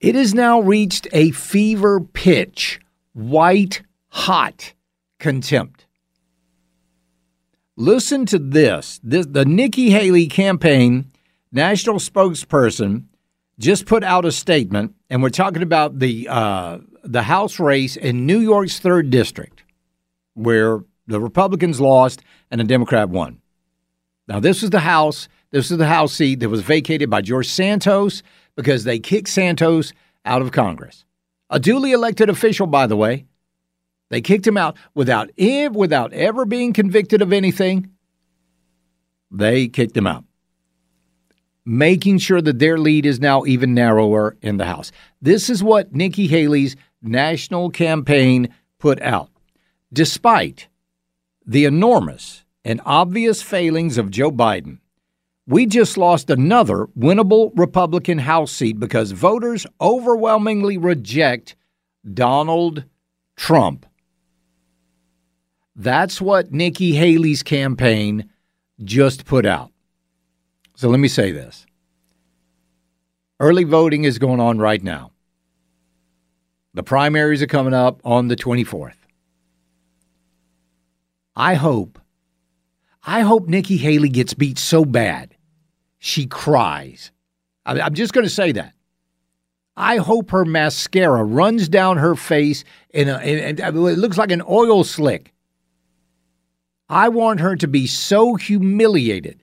It 0.00 0.14
has 0.14 0.34
now 0.34 0.60
reached 0.60 1.08
a 1.12 1.30
fever 1.30 2.00
pitch, 2.00 2.80
white 3.12 3.82
hot 4.08 4.74
contempt. 5.22 5.86
Listen 7.76 8.26
to 8.26 8.38
this. 8.38 9.00
this 9.02 9.24
the 9.24 9.46
Nikki 9.46 9.88
Haley 9.88 10.26
campaign 10.26 11.06
national 11.50 11.96
spokesperson 11.96 13.04
just 13.58 13.86
put 13.86 14.02
out 14.02 14.24
a 14.24 14.32
statement, 14.32 14.94
and 15.08 15.22
we're 15.22 15.30
talking 15.30 15.62
about 15.62 15.98
the 16.00 16.28
uh, 16.28 16.78
the 17.04 17.22
House 17.22 17.58
race 17.58 17.96
in 17.96 18.26
New 18.26 18.40
York's 18.40 18.78
third 18.78 19.08
district, 19.10 19.62
where 20.34 20.80
the 21.06 21.20
Republicans 21.20 21.80
lost 21.80 22.22
and 22.50 22.60
the 22.60 22.64
Democrat 22.64 23.08
won. 23.08 23.40
Now, 24.28 24.40
this 24.40 24.62
is 24.62 24.70
the 24.70 24.80
House. 24.80 25.28
This 25.50 25.70
is 25.70 25.78
the 25.78 25.86
House 25.86 26.12
seat 26.12 26.40
that 26.40 26.48
was 26.48 26.62
vacated 26.62 27.08
by 27.08 27.20
George 27.20 27.48
Santos 27.48 28.22
because 28.56 28.84
they 28.84 28.98
kicked 28.98 29.28
Santos 29.28 29.92
out 30.24 30.42
of 30.42 30.52
Congress. 30.52 31.04
A 31.48 31.60
duly 31.60 31.92
elected 31.92 32.28
official, 32.28 32.66
by 32.66 32.86
the 32.86 32.96
way. 32.96 33.26
They 34.12 34.20
kicked 34.20 34.46
him 34.46 34.58
out 34.58 34.76
without 34.94 35.30
ev- 35.38 35.74
without 35.74 36.12
ever 36.12 36.44
being 36.44 36.74
convicted 36.74 37.22
of 37.22 37.32
anything. 37.32 37.88
They 39.30 39.68
kicked 39.68 39.96
him 39.96 40.06
out, 40.06 40.24
making 41.64 42.18
sure 42.18 42.42
that 42.42 42.58
their 42.58 42.76
lead 42.76 43.06
is 43.06 43.20
now 43.20 43.46
even 43.46 43.72
narrower 43.72 44.36
in 44.42 44.58
the 44.58 44.66
House. 44.66 44.92
This 45.22 45.48
is 45.48 45.64
what 45.64 45.94
Nikki 45.94 46.26
Haley's 46.26 46.76
national 47.00 47.70
campaign 47.70 48.54
put 48.78 49.00
out, 49.00 49.30
despite 49.90 50.68
the 51.46 51.64
enormous 51.64 52.44
and 52.66 52.82
obvious 52.84 53.40
failings 53.40 53.96
of 53.96 54.10
Joe 54.10 54.30
Biden, 54.30 54.76
we 55.46 55.64
just 55.64 55.96
lost 55.96 56.28
another 56.28 56.86
winnable 56.98 57.50
Republican 57.56 58.18
House 58.18 58.52
seat 58.52 58.78
because 58.78 59.12
voters 59.12 59.66
overwhelmingly 59.80 60.76
reject 60.76 61.56
Donald 62.12 62.84
Trump. 63.36 63.86
That's 65.74 66.20
what 66.20 66.52
Nikki 66.52 66.92
Haley's 66.92 67.42
campaign 67.42 68.30
just 68.84 69.24
put 69.24 69.46
out. 69.46 69.70
So 70.74 70.88
let 70.88 71.00
me 71.00 71.08
say 71.08 71.32
this 71.32 71.66
early 73.40 73.64
voting 73.64 74.04
is 74.04 74.18
going 74.18 74.40
on 74.40 74.58
right 74.58 74.82
now. 74.82 75.10
The 76.74 76.82
primaries 76.82 77.42
are 77.42 77.46
coming 77.46 77.74
up 77.74 78.00
on 78.04 78.28
the 78.28 78.36
24th. 78.36 78.94
I 81.34 81.54
hope, 81.54 81.98
I 83.04 83.20
hope 83.20 83.48
Nikki 83.48 83.76
Haley 83.76 84.08
gets 84.08 84.34
beat 84.34 84.58
so 84.58 84.84
bad 84.84 85.34
she 85.98 86.26
cries. 86.26 87.10
I'm 87.64 87.94
just 87.94 88.12
going 88.12 88.26
to 88.26 88.30
say 88.30 88.52
that. 88.52 88.74
I 89.76 89.96
hope 89.96 90.30
her 90.30 90.44
mascara 90.44 91.24
runs 91.24 91.68
down 91.68 91.96
her 91.96 92.14
face 92.14 92.64
and 92.92 93.08
it 93.08 93.74
looks 93.74 94.18
like 94.18 94.30
an 94.30 94.42
oil 94.48 94.84
slick. 94.84 95.31
I 96.88 97.08
want 97.08 97.40
her 97.40 97.56
to 97.56 97.68
be 97.68 97.86
so 97.86 98.34
humiliated 98.34 99.42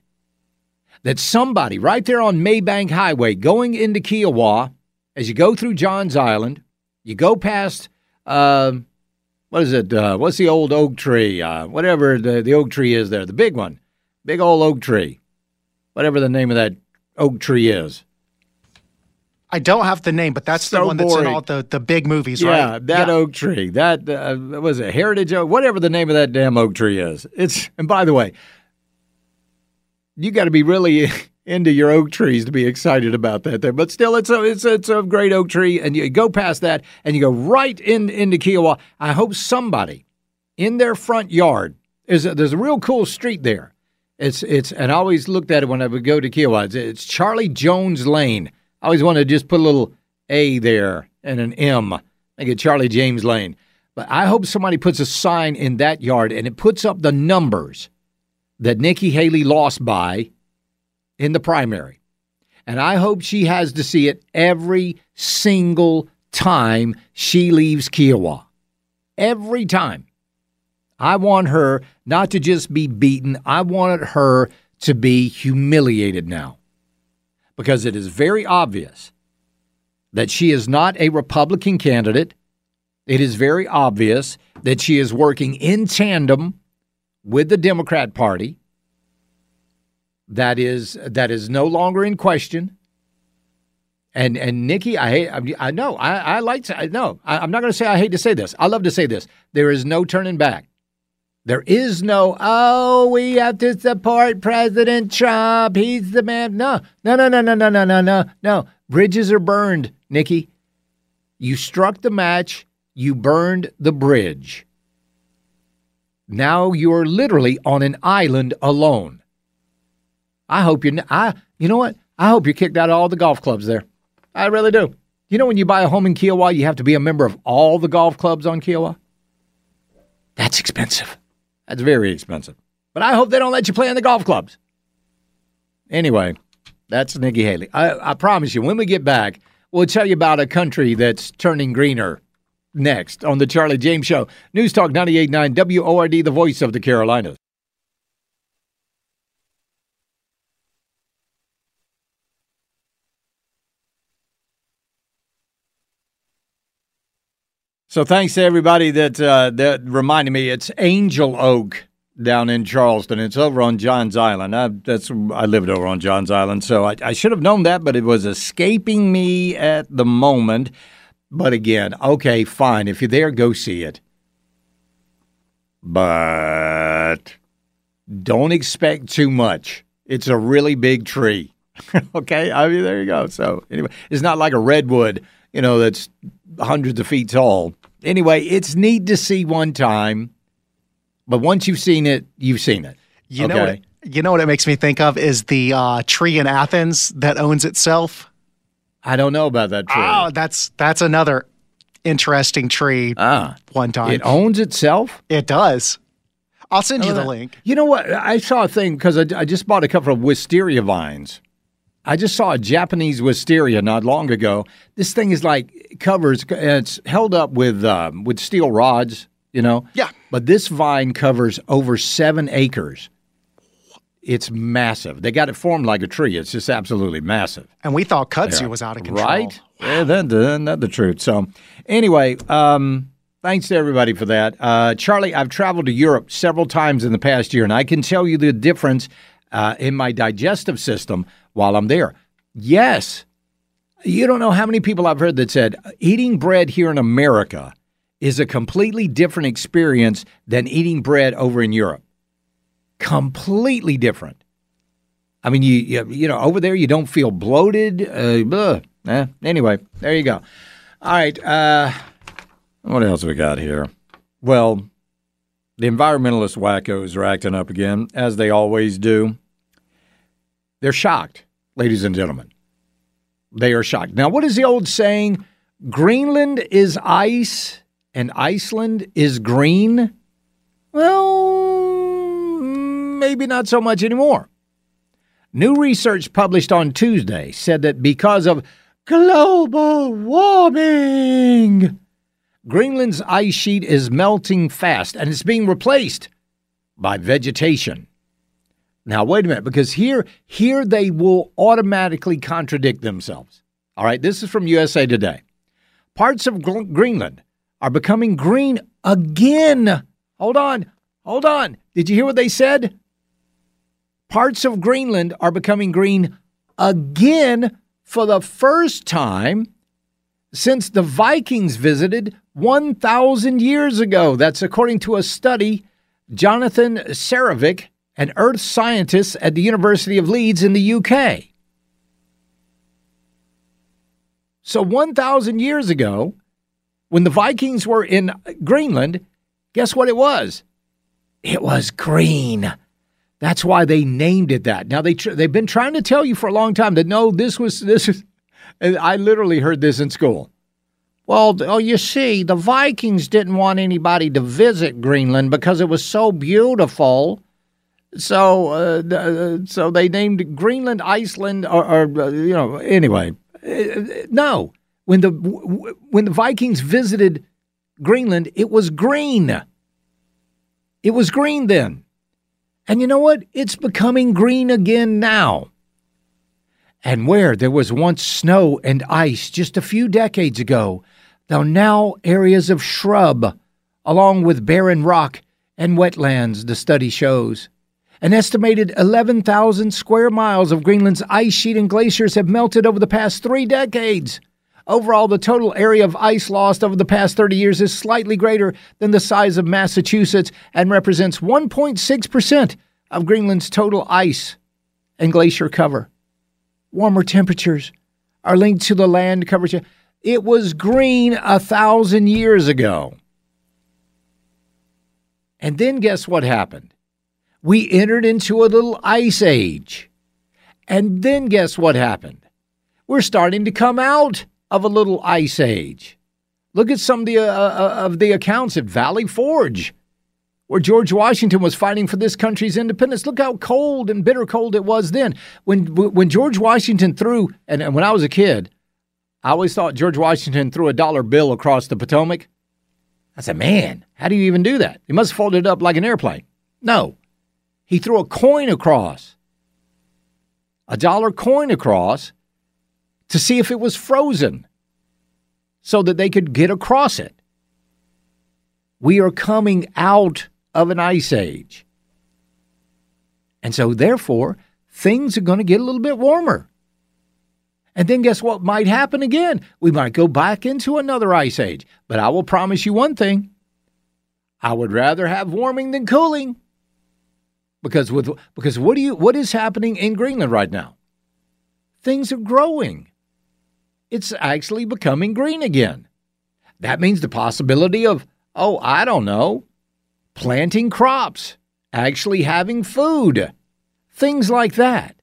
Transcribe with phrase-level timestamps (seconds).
[1.02, 4.72] that somebody right there on Maybank Highway going into Kiawah,
[5.16, 6.62] as you go through Johns Island,
[7.02, 7.88] you go past,
[8.26, 8.72] uh,
[9.48, 9.92] what is it?
[9.92, 11.42] Uh, what's the old oak tree?
[11.42, 13.80] Uh, whatever the, the oak tree is there, the big one,
[14.24, 15.20] big old oak tree,
[15.94, 16.74] whatever the name of that
[17.16, 18.04] oak tree is.
[19.52, 21.80] I don't have the name, but that's So the one that's in all the, the
[21.80, 22.56] big movies, right?
[22.56, 22.86] Yeah, right?
[22.86, 23.70] that oak tree.
[23.70, 25.48] That uh, was a Heritage oak.
[25.48, 27.26] Whatever the name of that damn oak tree is.
[27.36, 27.68] It's.
[27.76, 28.32] And by the way,
[30.16, 31.08] you got to be really
[31.46, 33.72] into your oak trees to be excited about that there.
[33.72, 36.60] But still, it's a it's a, it's a great oak tree, and you go past
[36.60, 38.78] that, and you go right in into Kiawah.
[39.00, 40.06] I hope somebody
[40.56, 42.24] in their front yard is.
[42.24, 43.74] A, there's a real cool street there.
[44.18, 46.66] It's it's and I always looked at it when I would go to Kiawah.
[46.66, 48.52] It's, it's Charlie Jones Lane.
[48.82, 49.92] I always wanted to just put a little
[50.28, 51.90] A there and an M,
[52.38, 53.56] make it Charlie James Lane.
[53.94, 57.12] But I hope somebody puts a sign in that yard and it puts up the
[57.12, 57.90] numbers
[58.58, 60.30] that Nikki Haley lost by
[61.18, 62.00] in the primary.
[62.66, 68.44] And I hope she has to see it every single time she leaves Kiawah.
[69.18, 70.06] Every time.
[70.98, 76.59] I want her not to just be beaten, I want her to be humiliated now.
[77.60, 79.12] Because it is very obvious
[80.14, 82.32] that she is not a Republican candidate.
[83.06, 86.58] It is very obvious that she is working in tandem
[87.22, 88.56] with the Democrat Party.
[90.26, 92.78] That is that is no longer in question.
[94.14, 95.56] And and Nikki, I hate.
[95.58, 95.96] I, know.
[95.96, 96.64] I I like.
[96.64, 96.84] To, I.
[97.26, 98.54] I, I'm not going to say I hate to say this.
[98.58, 99.28] I love to say this.
[99.52, 100.69] There is no turning back.
[101.46, 102.36] There is no.
[102.38, 105.74] Oh, we have to support President Trump.
[105.76, 106.56] He's the man.
[106.56, 108.66] No, no, no, no, no, no, no, no, no, no.
[108.88, 110.50] Bridges are burned, Nikki.
[111.38, 112.66] You struck the match.
[112.94, 114.66] You burned the bridge.
[116.28, 119.22] Now you're literally on an island alone.
[120.48, 120.98] I hope you.
[121.08, 121.34] I.
[121.58, 121.96] You know what?
[122.18, 123.84] I hope you're kicked out of all the golf clubs there.
[124.34, 124.94] I really do.
[125.28, 127.24] You know, when you buy a home in Kiawah, you have to be a member
[127.24, 128.96] of all the golf clubs on Kiawah.
[130.34, 131.16] That's expensive.
[131.70, 132.56] That's very expensive.
[132.94, 134.58] But I hope they don't let you play in the golf clubs.
[135.88, 136.34] Anyway,
[136.88, 137.68] that's Nikki Haley.
[137.72, 139.38] I, I promise you, when we get back,
[139.70, 142.20] we'll tell you about a country that's turning greener
[142.74, 144.26] next on the Charlie James Show.
[144.52, 147.36] News Talk 98.9 WORD, the voice of the Carolinas.
[157.90, 160.48] So thanks to everybody that uh, that reminded me.
[160.48, 161.88] It's Angel Oak
[162.22, 163.18] down in Charleston.
[163.18, 164.54] It's over on Johns Island.
[164.54, 167.82] I, that's I lived over on Johns Island, so I, I should have known that,
[167.82, 170.70] but it was escaping me at the moment.
[171.32, 172.86] But again, okay, fine.
[172.86, 174.00] If you're there, go see it.
[175.82, 177.34] But
[178.22, 179.84] don't expect too much.
[180.06, 181.52] It's a really big tree.
[182.14, 183.26] okay, I mean there you go.
[183.26, 186.08] So anyway, it's not like a redwood, you know, that's
[186.60, 187.74] hundreds of feet tall.
[188.02, 190.30] Anyway, it's neat to see one time,
[191.28, 192.96] but once you've seen it, you've seen it.
[193.28, 193.68] You know what?
[193.70, 197.10] It, you know what it makes me think of is the uh, tree in Athens
[197.16, 198.30] that owns itself.
[199.04, 200.02] I don't know about that tree.
[200.04, 201.46] Oh, that's that's another
[202.04, 203.14] interesting tree.
[203.16, 205.22] Ah, one time it owns itself.
[205.28, 205.98] It does.
[206.70, 207.58] I'll send you Oh, the that- link.
[207.64, 208.10] You know what?
[208.12, 211.40] I saw a thing because I, I just bought a couple of wisteria vines.
[212.04, 214.64] I just saw a Japanese wisteria not long ago.
[214.96, 216.44] This thing is like covers.
[216.48, 219.26] It's held up with um, with steel rods.
[219.52, 219.86] You know.
[219.94, 220.10] Yeah.
[220.30, 223.10] But this vine covers over seven acres.
[224.22, 225.22] It's massive.
[225.22, 226.36] They got it formed like a tree.
[226.36, 227.66] It's just absolutely massive.
[227.82, 228.66] And we thought kudzu Yeah.
[228.68, 229.26] was out of control.
[229.26, 229.60] Right?
[229.80, 231.20] Yeah, that, that, that's the truth.
[231.20, 231.46] So,
[231.86, 233.10] anyway, um,
[233.42, 234.56] thanks to everybody for that.
[234.60, 238.02] Uh, Charlie, I've traveled to Europe several times in the past year, and I can
[238.02, 239.08] tell you the difference
[239.52, 242.14] uh, in my digestive system while I'm there.
[242.54, 243.24] Yes,
[244.04, 247.72] you don't know how many people I've heard that said eating bread here in America
[248.20, 252.02] is a completely different experience than eating bread over in Europe.
[252.98, 254.44] completely different.
[255.42, 258.02] I mean, you you, you know over there you don't feel bloated.
[258.02, 260.42] Uh, eh, anyway, there you go.
[261.02, 261.42] All right.
[261.42, 261.92] Uh,
[262.82, 263.88] what else we got here?
[264.42, 264.88] Well,
[265.78, 269.38] the environmentalist wackos are acting up again, as they always do.
[270.80, 271.44] They're shocked,
[271.76, 272.52] ladies and gentlemen.
[273.52, 274.14] They are shocked.
[274.14, 275.44] Now, what is the old saying?
[275.88, 277.82] Greenland is ice
[278.14, 280.14] and Iceland is green?
[280.92, 284.48] Well, maybe not so much anymore.
[285.52, 288.62] New research published on Tuesday said that because of
[289.04, 291.98] global warming,
[292.68, 296.28] Greenland's ice sheet is melting fast and it's being replaced
[296.96, 298.06] by vegetation.
[299.06, 303.62] Now, wait a minute, because here, here they will automatically contradict themselves.
[303.96, 305.42] All right, this is from USA Today.
[306.14, 307.42] Parts of Greenland
[307.80, 310.02] are becoming green again.
[310.38, 310.90] Hold on,
[311.24, 311.76] hold on.
[311.94, 312.98] Did you hear what they said?
[314.28, 316.38] Parts of Greenland are becoming green
[316.78, 319.66] again for the first time
[320.52, 324.36] since the Vikings visited 1,000 years ago.
[324.36, 325.84] That's according to a study.
[326.32, 327.86] Jonathan Sarovic,
[328.20, 331.44] an earth scientist at the University of Leeds in the UK.
[334.60, 336.34] So 1,000 years ago,
[337.08, 338.30] when the Vikings were in
[338.62, 339.24] Greenland,
[339.72, 340.62] guess what it was?
[341.42, 342.70] It was green.
[343.38, 344.88] That's why they named it that.
[344.88, 347.30] Now they tr- they've been trying to tell you for a long time that no,
[347.30, 348.22] this was this is.
[348.82, 350.50] I literally heard this in school.
[351.26, 356.04] Well, oh, you see, the Vikings didn't want anybody to visit Greenland because it was
[356.04, 357.42] so beautiful.
[358.16, 363.32] So, uh, uh, so they named Greenland, Iceland, or, or uh, you know, anyway.
[363.64, 364.72] Uh, no,
[365.04, 367.44] when the when the Vikings visited
[368.02, 369.62] Greenland, it was green.
[371.02, 372.04] It was green then.
[372.88, 373.44] And you know what?
[373.52, 375.70] It's becoming green again now.
[377.04, 381.02] And where there was once snow and ice just a few decades ago,
[381.50, 383.58] are now areas of shrub,
[384.04, 385.40] along with barren rock
[385.78, 387.68] and wetlands, the study shows.
[388.22, 393.06] An estimated 11,000 square miles of Greenland's ice sheet and glaciers have melted over the
[393.06, 394.40] past three decades.
[394.86, 398.74] Overall, the total area of ice lost over the past 30 years is slightly greater
[398.98, 402.76] than the size of Massachusetts and represents 1.6%
[403.10, 404.56] of Greenland's total ice
[405.18, 406.10] and glacier cover.
[406.92, 407.90] Warmer temperatures
[408.44, 409.76] are linked to the land coverage.
[410.22, 413.14] It was green a thousand years ago.
[415.58, 416.92] And then guess what happened?
[417.62, 420.10] We entered into a little ice age.
[420.88, 422.46] And then guess what happened?
[423.06, 426.18] We're starting to come out of a little ice age.
[426.72, 429.92] Look at some of the, uh, uh of the accounts at Valley Forge,
[430.68, 433.26] where George Washington was fighting for this country's independence.
[433.26, 435.34] Look how cold and bitter cold it was then.
[435.64, 438.70] When, when George Washington threw, and, and when I was a kid,
[439.42, 442.48] I always thought George Washington threw a dollar bill across the Potomac.
[443.36, 445.00] I said, man, how do you even do that?
[445.06, 446.44] He must have folded it up like an airplane.
[446.82, 447.16] No,
[447.90, 449.34] he threw a coin across,
[450.86, 452.32] a dollar coin across
[453.30, 454.64] to see if it was frozen
[455.82, 457.34] so that they could get across it.
[459.00, 461.84] We are coming out of an ice age.
[463.60, 464.56] And so, therefore,
[464.88, 466.70] things are going to get a little bit warmer.
[467.96, 469.62] And then guess what might happen again?
[469.80, 471.88] We might go back into another ice age.
[472.06, 473.50] But I will promise you one thing
[474.62, 476.54] I would rather have warming than cooling.
[477.82, 480.96] Because with because what do you what is happening in Greenland right now?
[482.02, 483.10] Things are growing.
[484.10, 486.08] It's actually becoming green again.
[486.80, 489.64] That means the possibility of, oh, I don't know,
[490.34, 491.58] planting crops,
[491.92, 493.52] actually having food,
[494.10, 495.16] things like that.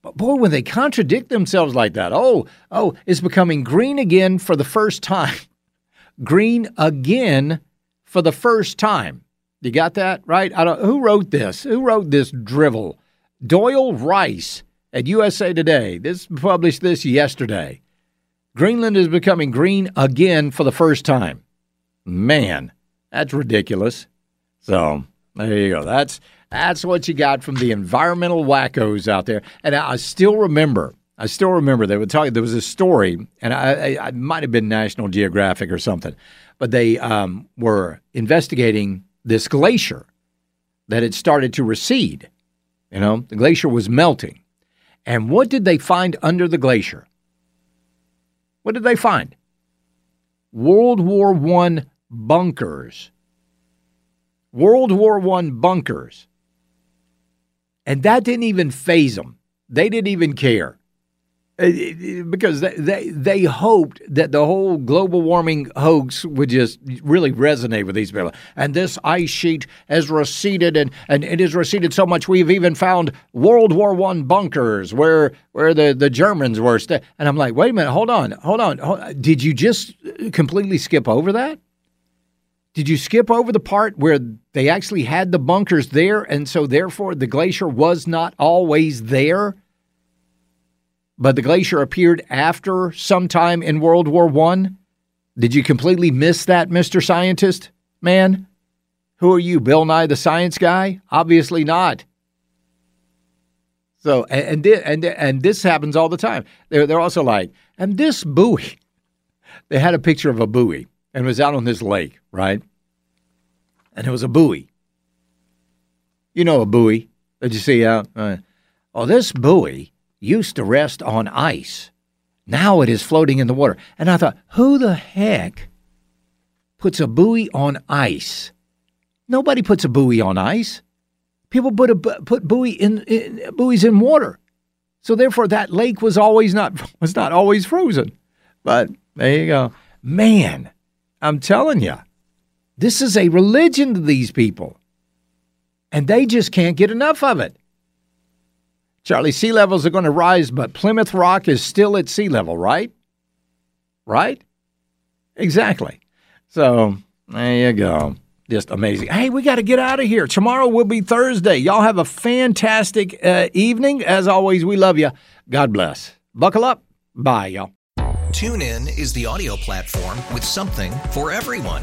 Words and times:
But 0.00 0.16
boy, 0.16 0.34
when 0.34 0.50
they 0.50 0.62
contradict 0.62 1.28
themselves 1.28 1.74
like 1.74 1.94
that, 1.94 2.12
oh, 2.12 2.46
oh, 2.70 2.94
it's 3.06 3.20
becoming 3.20 3.62
green 3.62 3.98
again 3.98 4.38
for 4.38 4.56
the 4.56 4.64
first 4.64 5.02
time. 5.02 5.36
green 6.24 6.68
again 6.76 7.60
for 8.04 8.20
the 8.20 8.32
first 8.32 8.78
time. 8.78 9.21
You 9.62 9.70
got 9.70 9.94
that 9.94 10.22
right? 10.26 10.52
I 10.54 10.64
don't, 10.64 10.80
who 10.80 11.00
wrote 11.00 11.30
this? 11.30 11.62
Who 11.62 11.82
wrote 11.82 12.10
this 12.10 12.32
drivel? 12.32 12.98
Doyle 13.46 13.94
Rice 13.94 14.64
at 14.92 15.06
USA 15.06 15.52
Today. 15.52 15.98
This 15.98 16.26
published 16.26 16.80
this 16.80 17.04
yesterday. 17.04 17.80
Greenland 18.56 18.96
is 18.96 19.06
becoming 19.06 19.52
green 19.52 19.88
again 19.96 20.50
for 20.50 20.64
the 20.64 20.72
first 20.72 21.04
time. 21.04 21.44
Man, 22.04 22.72
that's 23.12 23.32
ridiculous. 23.32 24.08
So 24.58 25.04
there 25.36 25.56
you 25.56 25.70
go. 25.70 25.84
That's 25.84 26.20
that's 26.50 26.84
what 26.84 27.06
you 27.06 27.14
got 27.14 27.44
from 27.44 27.54
the 27.54 27.70
environmental 27.70 28.44
wackos 28.44 29.06
out 29.06 29.26
there. 29.26 29.42
And 29.62 29.76
I 29.76 29.94
still 29.96 30.36
remember, 30.36 30.92
I 31.16 31.26
still 31.26 31.50
remember 31.50 31.86
they 31.86 31.96
were 31.96 32.06
talking. 32.06 32.32
There 32.32 32.42
was 32.42 32.52
a 32.52 32.60
story, 32.60 33.26
and 33.40 33.54
I, 33.54 33.94
I, 33.94 34.06
I 34.08 34.10
might 34.10 34.42
have 34.42 34.50
been 34.50 34.68
National 34.68 35.06
Geographic 35.06 35.70
or 35.70 35.78
something, 35.78 36.14
but 36.58 36.72
they 36.72 36.98
um, 36.98 37.48
were 37.56 38.00
investigating 38.12 39.04
this 39.24 39.48
glacier 39.48 40.06
that 40.88 41.02
had 41.02 41.14
started 41.14 41.52
to 41.54 41.64
recede. 41.64 42.30
You 42.90 43.00
know, 43.00 43.24
the 43.28 43.36
glacier 43.36 43.68
was 43.68 43.88
melting. 43.88 44.42
And 45.06 45.30
what 45.30 45.48
did 45.48 45.64
they 45.64 45.78
find 45.78 46.16
under 46.22 46.46
the 46.46 46.58
glacier? 46.58 47.06
What 48.62 48.74
did 48.74 48.84
they 48.84 48.96
find? 48.96 49.34
World 50.52 51.00
War 51.00 51.34
I 51.34 51.84
bunkers. 52.10 53.10
World 54.52 54.92
War 54.92 55.18
I 55.38 55.50
bunkers. 55.50 56.26
And 57.86 58.02
that 58.02 58.22
didn't 58.22 58.44
even 58.44 58.70
phase 58.70 59.16
them. 59.16 59.38
They 59.68 59.88
didn't 59.88 60.08
even 60.08 60.34
care. 60.34 60.78
Uh, 61.58 61.68
because 62.30 62.60
they, 62.60 62.74
they 62.76 63.10
they 63.10 63.42
hoped 63.42 64.00
that 64.08 64.32
the 64.32 64.46
whole 64.46 64.78
global 64.78 65.20
warming 65.20 65.70
hoax 65.76 66.24
would 66.24 66.48
just 66.48 66.78
really 67.02 67.30
resonate 67.30 67.84
with 67.84 67.94
these 67.94 68.10
people. 68.10 68.32
And 68.56 68.72
this 68.72 68.98
ice 69.04 69.28
sheet 69.28 69.66
has 69.86 70.10
receded, 70.10 70.78
and, 70.78 70.90
and 71.08 71.22
it 71.22 71.40
has 71.40 71.54
receded 71.54 71.92
so 71.92 72.06
much 72.06 72.26
we've 72.26 72.50
even 72.50 72.74
found 72.74 73.12
World 73.34 73.74
War 73.74 73.92
One 73.92 74.24
bunkers 74.24 74.94
where 74.94 75.32
where 75.52 75.74
the, 75.74 75.94
the 75.94 76.08
Germans 76.08 76.58
were. 76.58 76.78
St- 76.78 77.02
and 77.18 77.28
I'm 77.28 77.36
like, 77.36 77.54
wait 77.54 77.70
a 77.70 77.74
minute, 77.74 77.92
hold 77.92 78.08
on, 78.08 78.30
hold 78.30 78.62
on, 78.62 78.78
hold 78.78 79.00
on. 79.00 79.20
Did 79.20 79.42
you 79.42 79.52
just 79.52 79.94
completely 80.32 80.78
skip 80.78 81.06
over 81.06 81.32
that? 81.32 81.58
Did 82.72 82.88
you 82.88 82.96
skip 82.96 83.30
over 83.30 83.52
the 83.52 83.60
part 83.60 83.98
where 83.98 84.18
they 84.54 84.70
actually 84.70 85.02
had 85.02 85.32
the 85.32 85.38
bunkers 85.38 85.88
there, 85.88 86.22
and 86.22 86.48
so 86.48 86.66
therefore 86.66 87.14
the 87.14 87.26
glacier 87.26 87.68
was 87.68 88.06
not 88.06 88.32
always 88.38 89.02
there? 89.02 89.54
But 91.22 91.36
the 91.36 91.42
glacier 91.42 91.80
appeared 91.80 92.26
after 92.28 92.90
sometime 92.90 93.62
in 93.62 93.78
World 93.78 94.08
War 94.08 94.26
One. 94.26 94.76
Did 95.38 95.54
you 95.54 95.62
completely 95.62 96.10
miss 96.10 96.44
that, 96.46 96.68
Mr. 96.68 97.02
Scientist 97.02 97.70
man? 98.00 98.48
Who 99.18 99.32
are 99.32 99.38
you, 99.38 99.60
Bill 99.60 99.84
Nye 99.84 100.08
the 100.08 100.16
Science 100.16 100.58
Guy? 100.58 101.00
Obviously 101.12 101.62
not. 101.62 102.04
So 103.98 104.24
and 104.24 104.66
and 104.66 105.04
and 105.04 105.42
this 105.42 105.62
happens 105.62 105.94
all 105.94 106.08
the 106.08 106.16
time. 106.16 106.44
They're 106.70 106.88
they're 106.88 106.98
also 106.98 107.22
like, 107.22 107.52
and 107.78 107.96
this 107.96 108.24
buoy. 108.24 108.64
They 109.68 109.78
had 109.78 109.94
a 109.94 109.98
picture 109.98 110.28
of 110.28 110.40
a 110.40 110.46
buoy 110.46 110.86
and 111.14 111.24
it 111.24 111.26
was 111.26 111.40
out 111.40 111.54
on 111.54 111.64
this 111.64 111.80
lake, 111.82 112.20
right? 112.30 112.62
And 113.94 114.06
it 114.06 114.10
was 114.10 114.22
a 114.22 114.28
buoy. 114.28 114.70
You 116.34 116.44
know 116.44 116.62
a 116.62 116.66
buoy 116.66 117.08
that 117.40 117.52
you 117.52 117.58
see 117.58 117.84
out. 117.84 118.08
Uh, 118.16 118.38
oh, 118.94 119.06
this 119.06 119.32
buoy 119.32 119.91
used 120.22 120.56
to 120.56 120.64
rest 120.64 121.02
on 121.02 121.28
ice. 121.28 121.90
Now 122.46 122.80
it 122.80 122.88
is 122.88 123.02
floating 123.02 123.38
in 123.38 123.46
the 123.46 123.54
water. 123.54 123.76
And 123.98 124.10
I 124.10 124.16
thought, 124.16 124.36
who 124.52 124.78
the 124.78 124.94
heck 124.94 125.68
puts 126.78 127.00
a 127.00 127.06
buoy 127.06 127.50
on 127.52 127.78
ice? 127.88 128.52
Nobody 129.28 129.62
puts 129.62 129.84
a 129.84 129.88
buoy 129.88 130.20
on 130.20 130.38
ice. 130.38 130.82
People 131.50 131.72
put 131.72 131.90
a 131.90 131.96
put 131.96 132.46
buoy 132.48 132.70
in, 132.70 133.02
in 133.02 133.54
buoys 133.56 133.84
in 133.84 134.00
water. 134.00 134.38
So 135.02 135.14
therefore, 135.14 135.48
that 135.48 135.70
lake 135.70 136.00
was 136.00 136.16
always 136.16 136.54
not 136.54 136.72
was 137.00 137.14
not 137.14 137.32
always 137.32 137.66
frozen. 137.66 138.12
But 138.62 138.90
there 139.16 139.38
you 139.38 139.46
go, 139.46 139.72
man. 140.02 140.70
I'm 141.20 141.38
telling 141.38 141.80
you, 141.80 141.98
this 142.76 143.00
is 143.00 143.16
a 143.16 143.28
religion 143.28 143.94
to 143.94 144.00
these 144.00 144.32
people, 144.32 144.80
and 145.92 146.06
they 146.06 146.26
just 146.26 146.52
can't 146.52 146.76
get 146.76 146.90
enough 146.90 147.22
of 147.22 147.38
it. 147.38 147.56
Charlie, 149.04 149.32
sea 149.32 149.52
levels 149.52 149.84
are 149.84 149.90
going 149.90 150.04
to 150.04 150.10
rise, 150.10 150.50
but 150.50 150.72
Plymouth 150.72 151.12
Rock 151.12 151.48
is 151.48 151.62
still 151.62 151.96
at 151.96 152.08
sea 152.08 152.28
level, 152.28 152.56
right? 152.56 152.92
Right? 154.06 154.42
Exactly. 155.36 156.00
So 156.48 156.98
there 157.28 157.68
you 157.68 157.72
go. 157.72 158.16
Just 158.50 158.70
amazing. 158.70 159.08
Hey, 159.08 159.30
we 159.30 159.42
got 159.42 159.56
to 159.56 159.62
get 159.62 159.78
out 159.78 159.98
of 159.98 160.06
here. 160.06 160.26
Tomorrow 160.26 160.68
will 160.68 160.84
be 160.84 161.00
Thursday. 161.00 161.56
Y'all 161.56 161.82
have 161.82 161.98
a 161.98 162.04
fantastic 162.04 163.18
uh, 163.24 163.48
evening. 163.54 164.02
As 164.04 164.28
always, 164.28 164.64
we 164.64 164.76
love 164.76 164.98
you. 164.98 165.10
God 165.48 165.72
bless. 165.72 166.12
Buckle 166.34 166.64
up. 166.64 166.82
Bye, 167.14 167.46
y'all. 167.48 167.72
TuneIn 168.32 168.98
is 168.98 169.12
the 169.12 169.26
audio 169.26 169.56
platform 169.56 170.18
with 170.32 170.44
something 170.44 170.92
for 171.10 171.30
everyone. 171.30 171.82